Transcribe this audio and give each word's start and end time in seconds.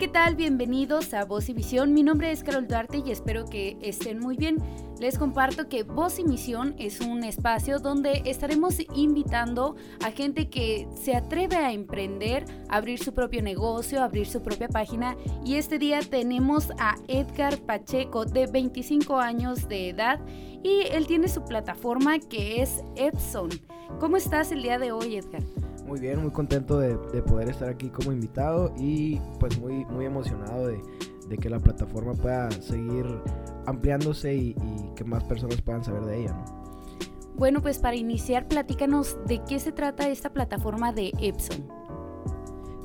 ¿qué 0.00 0.08
tal? 0.08 0.34
Bienvenidos 0.34 1.12
a 1.12 1.26
Voz 1.26 1.50
y 1.50 1.52
Visión. 1.52 1.92
Mi 1.92 2.02
nombre 2.02 2.32
es 2.32 2.42
Carol 2.42 2.66
Duarte 2.66 3.02
y 3.04 3.10
espero 3.10 3.44
que 3.44 3.76
estén 3.82 4.18
muy 4.18 4.34
bien. 4.34 4.56
Les 4.98 5.18
comparto 5.18 5.68
que 5.68 5.82
Voz 5.82 6.18
y 6.18 6.24
Misión 6.24 6.74
es 6.78 7.00
un 7.00 7.22
espacio 7.22 7.80
donde 7.80 8.22
estaremos 8.24 8.78
invitando 8.94 9.76
a 10.02 10.10
gente 10.10 10.48
que 10.48 10.88
se 10.94 11.14
atreve 11.14 11.56
a 11.56 11.72
emprender, 11.72 12.46
abrir 12.70 12.98
su 12.98 13.12
propio 13.12 13.42
negocio, 13.42 14.02
abrir 14.02 14.26
su 14.26 14.40
propia 14.40 14.68
página. 14.68 15.18
Y 15.44 15.56
este 15.56 15.78
día 15.78 16.00
tenemos 16.00 16.70
a 16.78 16.96
Edgar 17.06 17.58
Pacheco, 17.58 18.24
de 18.24 18.46
25 18.46 19.18
años 19.18 19.68
de 19.68 19.90
edad, 19.90 20.18
y 20.62 20.86
él 20.92 21.06
tiene 21.06 21.28
su 21.28 21.44
plataforma 21.44 22.18
que 22.20 22.62
es 22.62 22.80
Epson. 22.96 23.50
¿Cómo 23.98 24.16
estás 24.16 24.50
el 24.50 24.62
día 24.62 24.78
de 24.78 24.92
hoy, 24.92 25.16
Edgar? 25.16 25.42
Muy 25.90 25.98
bien, 25.98 26.22
muy 26.22 26.30
contento 26.30 26.78
de, 26.78 26.94
poder 27.22 27.48
estar 27.48 27.68
aquí 27.68 27.88
como 27.88 28.12
invitado 28.12 28.72
y 28.78 29.18
pues 29.40 29.58
muy, 29.58 29.84
muy 29.86 30.04
emocionado 30.04 30.68
de, 30.68 30.80
que 31.36 31.50
la 31.50 31.58
plataforma 31.58 32.12
pueda 32.14 32.48
seguir 32.52 33.04
ampliándose 33.66 34.32
y, 34.32 34.54
que 34.94 35.02
más 35.02 35.24
personas 35.24 35.60
puedan 35.62 35.82
saber 35.82 36.04
de 36.04 36.20
ella. 36.20 36.44
Bueno, 37.34 37.60
pues 37.60 37.80
para 37.80 37.96
iniciar, 37.96 38.46
platícanos 38.46 39.18
de 39.26 39.42
qué 39.42 39.58
se 39.58 39.72
trata 39.72 40.08
esta 40.08 40.32
plataforma 40.32 40.92
de 40.92 41.10
Epson. 41.20 41.66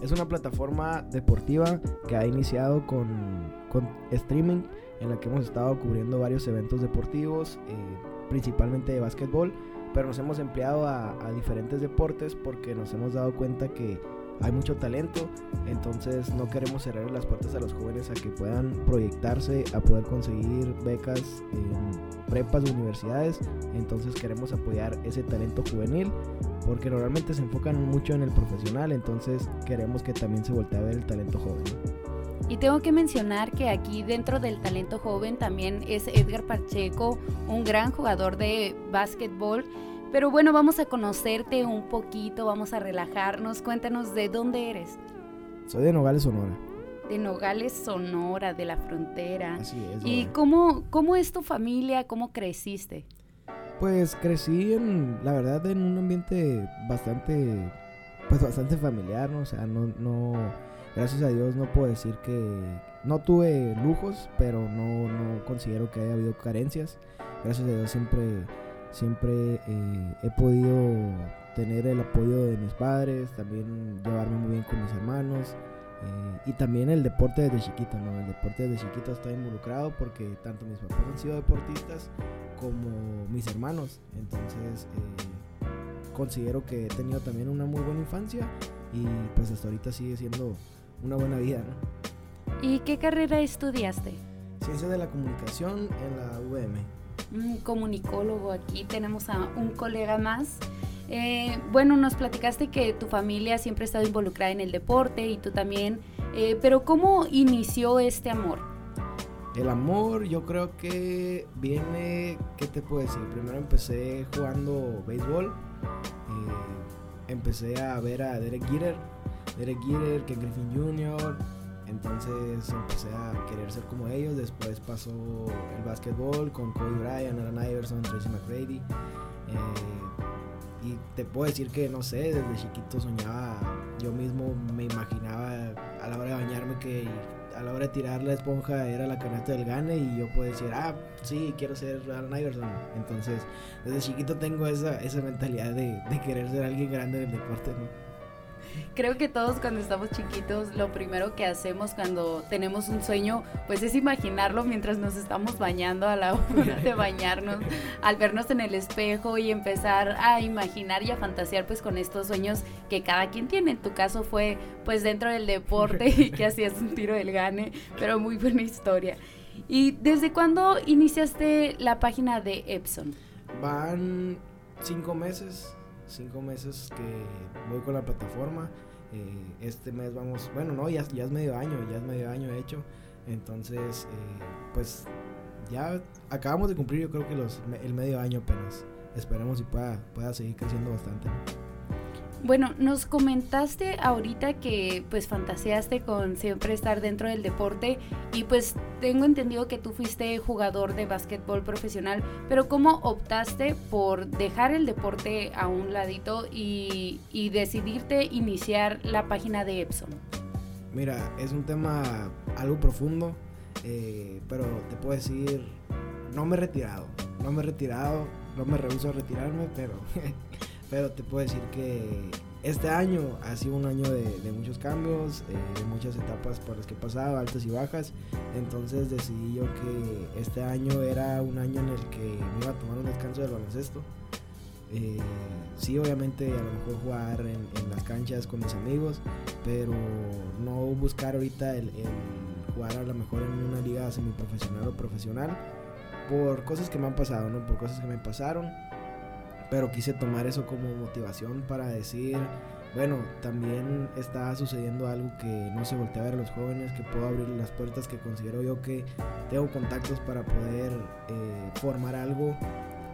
Es 0.01 0.11
una 0.11 0.27
plataforma 0.27 1.03
deportiva 1.03 1.79
que 2.07 2.15
ha 2.17 2.25
iniciado 2.25 2.87
con, 2.87 3.53
con 3.69 3.87
streaming 4.09 4.63
en 4.99 5.09
la 5.09 5.19
que 5.19 5.29
hemos 5.29 5.45
estado 5.45 5.79
cubriendo 5.79 6.21
varios 6.21 6.47
eventos 6.47 6.81
deportivos, 6.81 7.59
eh, 7.67 7.75
principalmente 8.29 8.93
de 8.93 8.99
básquetbol 8.99 9.53
pero 9.95 10.09
nos 10.09 10.19
hemos 10.19 10.39
empleado 10.39 10.85
a, 10.85 11.15
diferentes 11.33 11.79
deportes 11.79 12.35
porque 12.35 12.75
nos 12.75 12.93
hemos 12.93 13.13
dado 13.13 13.33
cuenta 13.33 13.69
que 13.69 13.99
hay 14.41 14.51
mucho 14.51 14.75
talento, 14.75 15.29
entonces 15.65 16.33
no 16.35 16.49
queremos 16.49 16.83
cerrar 16.83 17.09
las 17.09 17.25
puertas 17.25 17.55
a 17.55 17.59
los 17.61 17.73
jóvenes 17.73 18.09
a 18.09 18.13
que 18.13 18.29
puedan 18.29 18.73
proyectarse, 18.85 19.63
a 19.73 19.79
poder 19.79 20.03
conseguir 20.03 20.75
becas 20.83 21.41
en 21.53 21.71
prepas 22.29 22.69
o 22.69 22.73
universidades, 22.73 23.39
entonces 23.73 24.13
queremos 24.15 24.51
apoyar 24.51 24.99
ese 25.05 25.23
talento 25.23 25.63
juvenil 25.71 26.11
porque 26.65 26.89
normalmente 26.89 27.33
se 27.33 27.43
enfocan 27.43 27.81
mucho 27.89 28.13
en 28.13 28.23
el 28.23 28.31
profesional, 28.31 28.91
entonces 28.91 29.49
queremos 29.65 30.03
que 30.03 30.11
también 30.11 30.43
se 30.43 30.51
voltee 30.51 30.79
a 30.79 30.83
ver 30.83 30.95
el 30.95 31.05
talento 31.05 31.39
joven. 31.39 31.63
Y 32.47 32.57
tengo 32.57 32.79
que 32.79 32.91
mencionar 32.91 33.51
que 33.51 33.69
aquí 33.69 34.03
dentro 34.03 34.39
del 34.39 34.61
talento 34.61 34.99
joven 34.99 35.37
también 35.37 35.83
es 35.87 36.07
Edgar 36.07 36.43
Pacheco, 36.43 37.17
un 37.47 37.63
gran 37.63 37.91
jugador 37.91 38.37
de 38.37 38.75
básquetbol. 38.91 39.65
Pero 40.11 40.29
bueno, 40.29 40.53
vamos 40.53 40.77
a 40.77 40.85
conocerte 40.85 41.65
un 41.65 41.89
poquito, 41.89 42.45
vamos 42.45 42.73
a 42.73 42.79
relajarnos. 42.79 43.63
Cuéntanos 43.63 44.13
de 44.13 44.29
dónde 44.29 44.69
eres. 44.69 44.99
Soy 45.65 45.83
de 45.83 45.91
Nogales, 45.91 46.21
Sonora. 46.21 46.55
De 47.09 47.17
Nogales, 47.17 47.73
Sonora, 47.73 48.53
de 48.53 48.65
la 48.65 48.77
frontera. 48.77 49.55
Así 49.55 49.83
es. 49.95 50.05
¿Y 50.05 50.25
cómo, 50.25 50.83
cómo 50.91 51.15
es 51.15 51.31
tu 51.31 51.41
familia? 51.41 52.05
¿Cómo 52.05 52.31
creciste? 52.31 53.05
Pues 53.79 54.15
crecí 54.15 54.73
en, 54.73 55.19
la 55.23 55.33
verdad, 55.33 55.65
en 55.65 55.81
un 55.81 55.97
ambiente 55.97 56.69
bastante, 56.87 57.71
pues 58.29 58.41
bastante 58.41 58.77
familiar, 58.77 59.31
¿no? 59.31 59.39
O 59.39 59.45
sea, 59.45 59.65
no, 59.65 59.91
no 59.99 60.53
gracias 60.95 61.21
a 61.21 61.27
Dios 61.27 61.55
no 61.55 61.71
puedo 61.71 61.87
decir 61.87 62.15
que 62.23 62.61
no 63.03 63.19
tuve 63.19 63.75
lujos, 63.83 64.29
pero 64.37 64.67
no, 64.67 65.07
no 65.07 65.45
considero 65.45 65.91
que 65.91 66.01
haya 66.01 66.13
habido 66.13 66.37
carencias. 66.37 66.97
Gracias 67.43 67.67
a 67.67 67.71
Dios 67.71 67.91
siempre, 67.91 68.45
siempre 68.91 69.61
eh, 69.67 70.15
he 70.23 70.31
podido 70.31 71.13
tener 71.55 71.85
el 71.87 71.99
apoyo 71.99 72.45
de 72.45 72.57
mis 72.57 72.73
padres, 72.73 73.29
también 73.35 74.01
llevarme 74.03 74.37
muy 74.37 74.51
bien 74.51 74.63
con 74.63 74.81
mis 74.81 74.91
hermanos. 74.93 75.55
Eh, 76.03 76.39
y 76.47 76.53
también 76.53 76.89
el 76.89 77.03
deporte 77.03 77.43
desde 77.43 77.61
chiquito, 77.61 77.97
¿no? 77.97 78.19
El 78.19 78.27
deporte 78.27 78.67
desde 78.67 78.85
chiquito 78.85 79.11
está 79.13 79.31
involucrado 79.31 79.93
porque 79.97 80.35
tanto 80.43 80.65
mis 80.65 80.77
papás 80.79 80.97
han 81.07 81.17
sido 81.17 81.35
deportistas 81.35 82.09
como 82.59 82.89
mis 83.29 83.47
hermanos. 83.47 84.01
Entonces 84.17 84.87
eh, 84.95 86.11
considero 86.13 86.65
que 86.65 86.85
he 86.85 86.89
tenido 86.89 87.19
también 87.19 87.49
una 87.49 87.65
muy 87.65 87.81
buena 87.81 88.01
infancia 88.01 88.47
y 88.93 89.05
pues 89.35 89.51
hasta 89.51 89.67
ahorita 89.67 89.91
sigue 89.91 90.17
siendo 90.17 90.55
una 91.03 91.15
buena 91.15 91.37
vida, 91.37 91.59
¿no? 91.59 91.95
¿Y 92.61 92.79
qué 92.79 92.97
carrera 92.97 93.39
estudiaste? 93.39 94.13
Ciencia 94.61 94.87
de 94.87 94.97
la 94.97 95.07
comunicación 95.07 95.89
en 96.01 96.17
la 96.17 96.39
UVM. 96.39 96.75
Un 97.33 97.57
comunicólogo, 97.57 98.51
aquí 98.51 98.85
tenemos 98.85 99.29
a 99.29 99.49
un 99.55 99.69
colega 99.69 100.17
más. 100.17 100.57
Eh, 101.07 101.59
bueno, 101.71 101.97
nos 101.97 102.15
platicaste 102.15 102.67
que 102.69 102.93
tu 102.93 103.07
familia 103.07 103.57
siempre 103.57 103.83
ha 103.83 103.85
estado 103.85 104.05
involucrada 104.05 104.51
en 104.51 104.61
el 104.61 104.71
deporte 104.71 105.27
y 105.27 105.37
tú 105.37 105.51
también, 105.51 105.99
eh, 106.33 106.57
pero 106.61 106.83
¿cómo 106.83 107.27
inició 107.29 107.99
este 107.99 108.31
amor? 108.31 108.59
El 109.55 109.69
amor 109.69 110.25
yo 110.25 110.45
creo 110.45 110.75
que 110.77 111.47
viene, 111.55 112.37
¿qué 112.57 112.67
te 112.67 112.81
puedo 112.81 113.03
decir? 113.03 113.21
Primero 113.31 113.57
empecé 113.57 114.25
jugando 114.35 115.03
béisbol, 115.07 115.45
eh, 115.45 117.31
empecé 117.31 117.81
a 117.81 117.99
ver 117.99 118.23
a 118.23 118.39
Derek 118.39 118.67
Jeter, 118.69 118.95
Derek 119.57 119.77
Jeter, 119.83 120.25
Ken 120.25 120.39
Griffin 120.39 120.71
Jr., 120.73 121.37
entonces 121.87 122.69
empecé 122.69 123.09
a 123.09 123.45
querer 123.45 123.71
ser 123.71 123.83
como 123.83 124.07
ellos. 124.07 124.37
Después 124.37 124.79
pasó 124.79 125.11
el 125.77 125.83
básquetbol 125.83 126.51
con 126.51 126.73
Kobe 126.73 126.91
Bryant, 126.91 127.39
Alan 127.39 127.69
Iverson, 127.69 128.01
Tracy 128.01 128.29
McGrady. 128.29 128.77
Eh, 128.77 128.81
y 130.83 130.97
te 131.15 131.25
puedo 131.25 131.49
decir 131.49 131.69
que, 131.69 131.89
no 131.89 132.03
sé, 132.03 132.33
desde 132.33 132.55
chiquito 132.55 132.99
soñaba, 132.99 133.57
yo 133.99 134.11
mismo 134.11 134.53
me 134.75 134.83
imaginaba 134.83 135.73
a 136.01 136.07
la 136.07 136.17
hora 136.17 136.37
de 136.37 136.45
bañarme 136.45 136.77
que 136.79 137.07
a 137.55 137.63
la 137.63 137.71
hora 137.71 137.87
de 137.87 137.87
tirar 137.87 138.21
la 138.21 138.33
esponja 138.33 138.87
era 138.87 139.07
la 139.07 139.17
canasta 139.17 139.53
del 139.53 139.65
gane 139.65 139.97
y 139.97 140.19
yo 140.19 140.27
puedo 140.33 140.51
decir, 140.51 140.69
ah, 140.73 140.93
sí, 141.23 141.53
quiero 141.57 141.75
ser 141.75 142.01
Alan 142.11 142.39
Iverson. 142.39 142.69
Entonces, 142.95 143.41
desde 143.83 143.99
chiquito 143.99 144.37
tengo 144.37 144.67
esa, 144.67 145.01
esa 145.01 145.21
mentalidad 145.21 145.71
de, 145.71 145.99
de 146.09 146.21
querer 146.21 146.49
ser 146.51 146.63
alguien 146.63 146.91
grande 146.91 147.23
en 147.23 147.29
el 147.29 147.31
deporte, 147.31 147.71
¿no? 147.71 148.04
Creo 148.95 149.17
que 149.17 149.27
todos 149.27 149.59
cuando 149.59 149.81
estamos 149.81 150.09
chiquitos, 150.11 150.73
lo 150.75 150.91
primero 150.91 151.35
que 151.35 151.45
hacemos 151.45 151.93
cuando 151.93 152.43
tenemos 152.49 152.87
un 152.87 153.03
sueño, 153.03 153.43
pues 153.67 153.83
es 153.83 153.93
imaginarlo 153.93 154.63
mientras 154.63 154.97
nos 154.97 155.17
estamos 155.17 155.59
bañando 155.59 156.07
a 156.07 156.15
la 156.15 156.33
hora 156.57 156.77
de 156.77 156.93
bañarnos, 156.93 157.57
al 158.01 158.15
vernos 158.15 158.49
en 158.51 158.61
el 158.61 158.73
espejo 158.73 159.37
y 159.37 159.51
empezar 159.51 160.15
a 160.19 160.39
imaginar 160.39 161.03
y 161.03 161.11
a 161.11 161.17
fantasear 161.17 161.65
pues 161.65 161.81
con 161.81 161.97
estos 161.97 162.27
sueños 162.27 162.63
que 162.89 163.03
cada 163.03 163.29
quien 163.29 163.47
tiene. 163.47 163.71
En 163.71 163.77
tu 163.77 163.93
caso 163.93 164.23
fue 164.23 164.57
pues 164.85 165.03
dentro 165.03 165.29
del 165.29 165.45
deporte 165.45 166.07
y 166.07 166.31
que 166.31 166.45
hacías 166.45 166.73
un 166.79 166.95
tiro 166.95 167.15
del 167.15 167.31
gane, 167.31 167.73
pero 167.99 168.19
muy 168.19 168.37
buena 168.37 168.61
historia. 168.61 169.17
¿Y 169.67 169.91
desde 169.91 170.31
cuándo 170.31 170.77
iniciaste 170.85 171.75
la 171.79 171.99
página 171.99 172.39
de 172.39 172.63
Epson? 172.67 173.13
Van 173.61 174.37
cinco 174.81 175.15
meses 175.15 175.74
cinco 176.07 176.41
meses 176.41 176.89
que 176.95 177.69
voy 177.69 177.81
con 177.81 177.93
la 177.93 178.03
plataforma. 178.03 178.69
Eh, 179.13 179.55
este 179.61 179.91
mes 179.91 180.13
vamos, 180.13 180.49
bueno, 180.53 180.73
no, 180.73 180.89
ya, 180.89 181.07
ya 181.09 181.23
es 181.23 181.31
medio 181.31 181.57
año, 181.57 181.77
ya 181.89 181.97
es 181.97 182.03
medio 182.03 182.29
año 182.29 182.53
hecho. 182.53 182.83
Entonces, 183.27 184.07
eh, 184.11 184.43
pues 184.73 185.05
ya 185.71 186.01
acabamos 186.29 186.69
de 186.69 186.75
cumplir 186.75 187.01
yo 187.01 187.09
creo 187.09 187.27
que 187.27 187.35
los, 187.35 187.61
el 187.83 187.93
medio 187.93 188.19
año 188.19 188.39
apenas. 188.39 188.85
Esperemos 189.15 189.61
y 189.61 189.63
pueda, 189.63 189.97
pueda 190.13 190.33
seguir 190.33 190.55
creciendo 190.55 190.91
bastante. 190.91 191.29
Bueno, 192.45 192.75
nos 192.77 193.07
comentaste 193.07 193.97
ahorita 193.99 194.53
que 194.59 195.03
pues 195.09 195.27
fantaseaste 195.27 196.01
con 196.01 196.37
siempre 196.37 196.75
estar 196.75 197.01
dentro 197.01 197.27
del 197.27 197.41
deporte 197.41 197.97
y 198.35 198.43
pues 198.43 198.75
tengo 199.01 199.25
entendido 199.25 199.67
que 199.67 199.79
tú 199.79 199.93
fuiste 199.93 200.37
jugador 200.37 200.93
de 200.93 201.07
básquetbol 201.07 201.63
profesional, 201.63 202.23
pero 202.47 202.69
¿cómo 202.69 202.99
optaste 203.01 203.73
por 203.89 204.27
dejar 204.27 204.75
el 204.75 204.85
deporte 204.85 205.53
a 205.55 205.67
un 205.67 205.91
ladito 205.91 206.45
y, 206.51 207.19
decidirte 207.51 208.25
iniciar 208.25 208.99
la 209.03 209.27
página 209.27 209.65
de 209.65 209.81
Epson? 209.81 210.09
Mira, 210.93 211.33
es 211.39 211.51
un 211.51 211.63
tema 211.63 212.29
algo 212.57 212.79
profundo, 212.79 213.35
eh, 213.83 214.39
pero 214.47 214.65
te 214.91 214.95
puedo 214.97 215.15
decir, 215.15 215.65
no 216.35 216.45
me 216.45 216.57
he 216.57 216.59
retirado, 216.59 217.07
no 217.41 217.51
me 217.51 217.63
he 217.63 217.65
retirado, 217.65 218.27
no 218.55 218.65
me 218.65 218.77
rehuso 218.77 219.09
a 219.09 219.13
retirarme, 219.13 219.67
pero 219.75 219.93
pero 220.89 221.11
te 221.11 221.23
puedo 221.23 221.43
decir 221.43 221.61
que 221.71 222.29
este 222.65 222.89
año 222.89 223.37
ha 223.43 223.55
sido 223.55 223.75
un 223.75 223.85
año 223.85 224.03
de, 224.09 224.51
muchos 224.51 224.79
cambios, 224.79 225.41
eh, 225.41 225.79
de 225.79 225.85
muchas 225.85 226.15
etapas 226.15 226.59
por 226.59 226.75
las 226.75 226.87
que 226.87 226.95
he 226.95 226.97
pasado, 226.97 227.37
altas 227.37 227.63
y 227.63 227.69
bajas. 227.69 228.11
Entonces 228.55 229.11
decidí 229.11 229.53
yo 229.53 229.65
que 229.75 230.41
este 230.41 230.63
año 230.63 231.03
era 231.03 231.43
un 231.43 231.59
año 231.59 231.81
en 231.81 231.89
el 231.89 231.99
que 232.09 232.17
me 232.17 232.63
iba 232.63 232.71
a 232.71 232.79
tomar 232.79 232.97
un 232.97 233.05
descanso 233.05 233.41
del 233.41 233.51
baloncesto. 233.51 234.01
Eh, 234.91 235.19
sí, 235.77 235.99
obviamente 235.99 236.47
a 236.47 236.57
lo 236.57 236.71
mejor 236.71 237.03
jugar 237.03 237.41
en, 237.41 237.89
las 237.91 238.03
canchas 238.03 238.47
con 238.47 238.61
mis 238.61 238.73
amigos, 238.73 239.19
pero 239.63 239.93
no 240.63 240.73
buscar 240.95 241.35
ahorita 241.35 241.75
el, 241.75 241.89
el, 241.89 242.73
jugar 242.73 242.97
a 242.97 243.03
lo 243.03 243.13
mejor 243.13 243.43
en 243.43 243.51
una 243.51 243.81
liga 243.81 244.11
semiprofesional 244.11 244.87
o 244.87 244.91
profesional 244.91 245.55
por 246.29 246.63
cosas 246.63 246.89
que 246.89 246.97
me 246.97 247.05
han 247.05 247.15
pasado, 247.15 247.47
¿no? 247.49 247.63
Por 247.67 247.77
cosas 247.77 247.99
que 247.99 248.07
me 248.07 248.17
pasaron 248.17 248.71
pero 249.69 249.91
quise 249.91 250.13
tomar 250.13 250.47
eso 250.47 250.65
como 250.65 250.93
motivación 250.95 251.61
para 251.67 251.87
decir, 251.87 252.37
bueno, 252.93 253.17
también 253.41 254.09
está 254.15 254.55
sucediendo 254.55 255.07
algo 255.07 255.31
que 255.37 255.71
no 255.75 255.83
se 255.83 255.95
voltea 255.95 256.21
a 256.21 256.25
ver 256.25 256.33
a 256.35 256.37
los 256.37 256.51
jóvenes, 256.51 256.91
que 256.93 257.03
puedo 257.03 257.27
abrir 257.27 257.47
las 257.49 257.69
puertas, 257.71 258.07
que 258.07 258.17
considero 258.17 258.61
yo 258.61 258.81
que 258.81 259.03
tengo 259.49 259.69
contactos 259.71 260.19
para 260.21 260.43
poder 260.43 260.91
eh, 261.27 261.71
formar 261.75 262.15
algo 262.15 262.55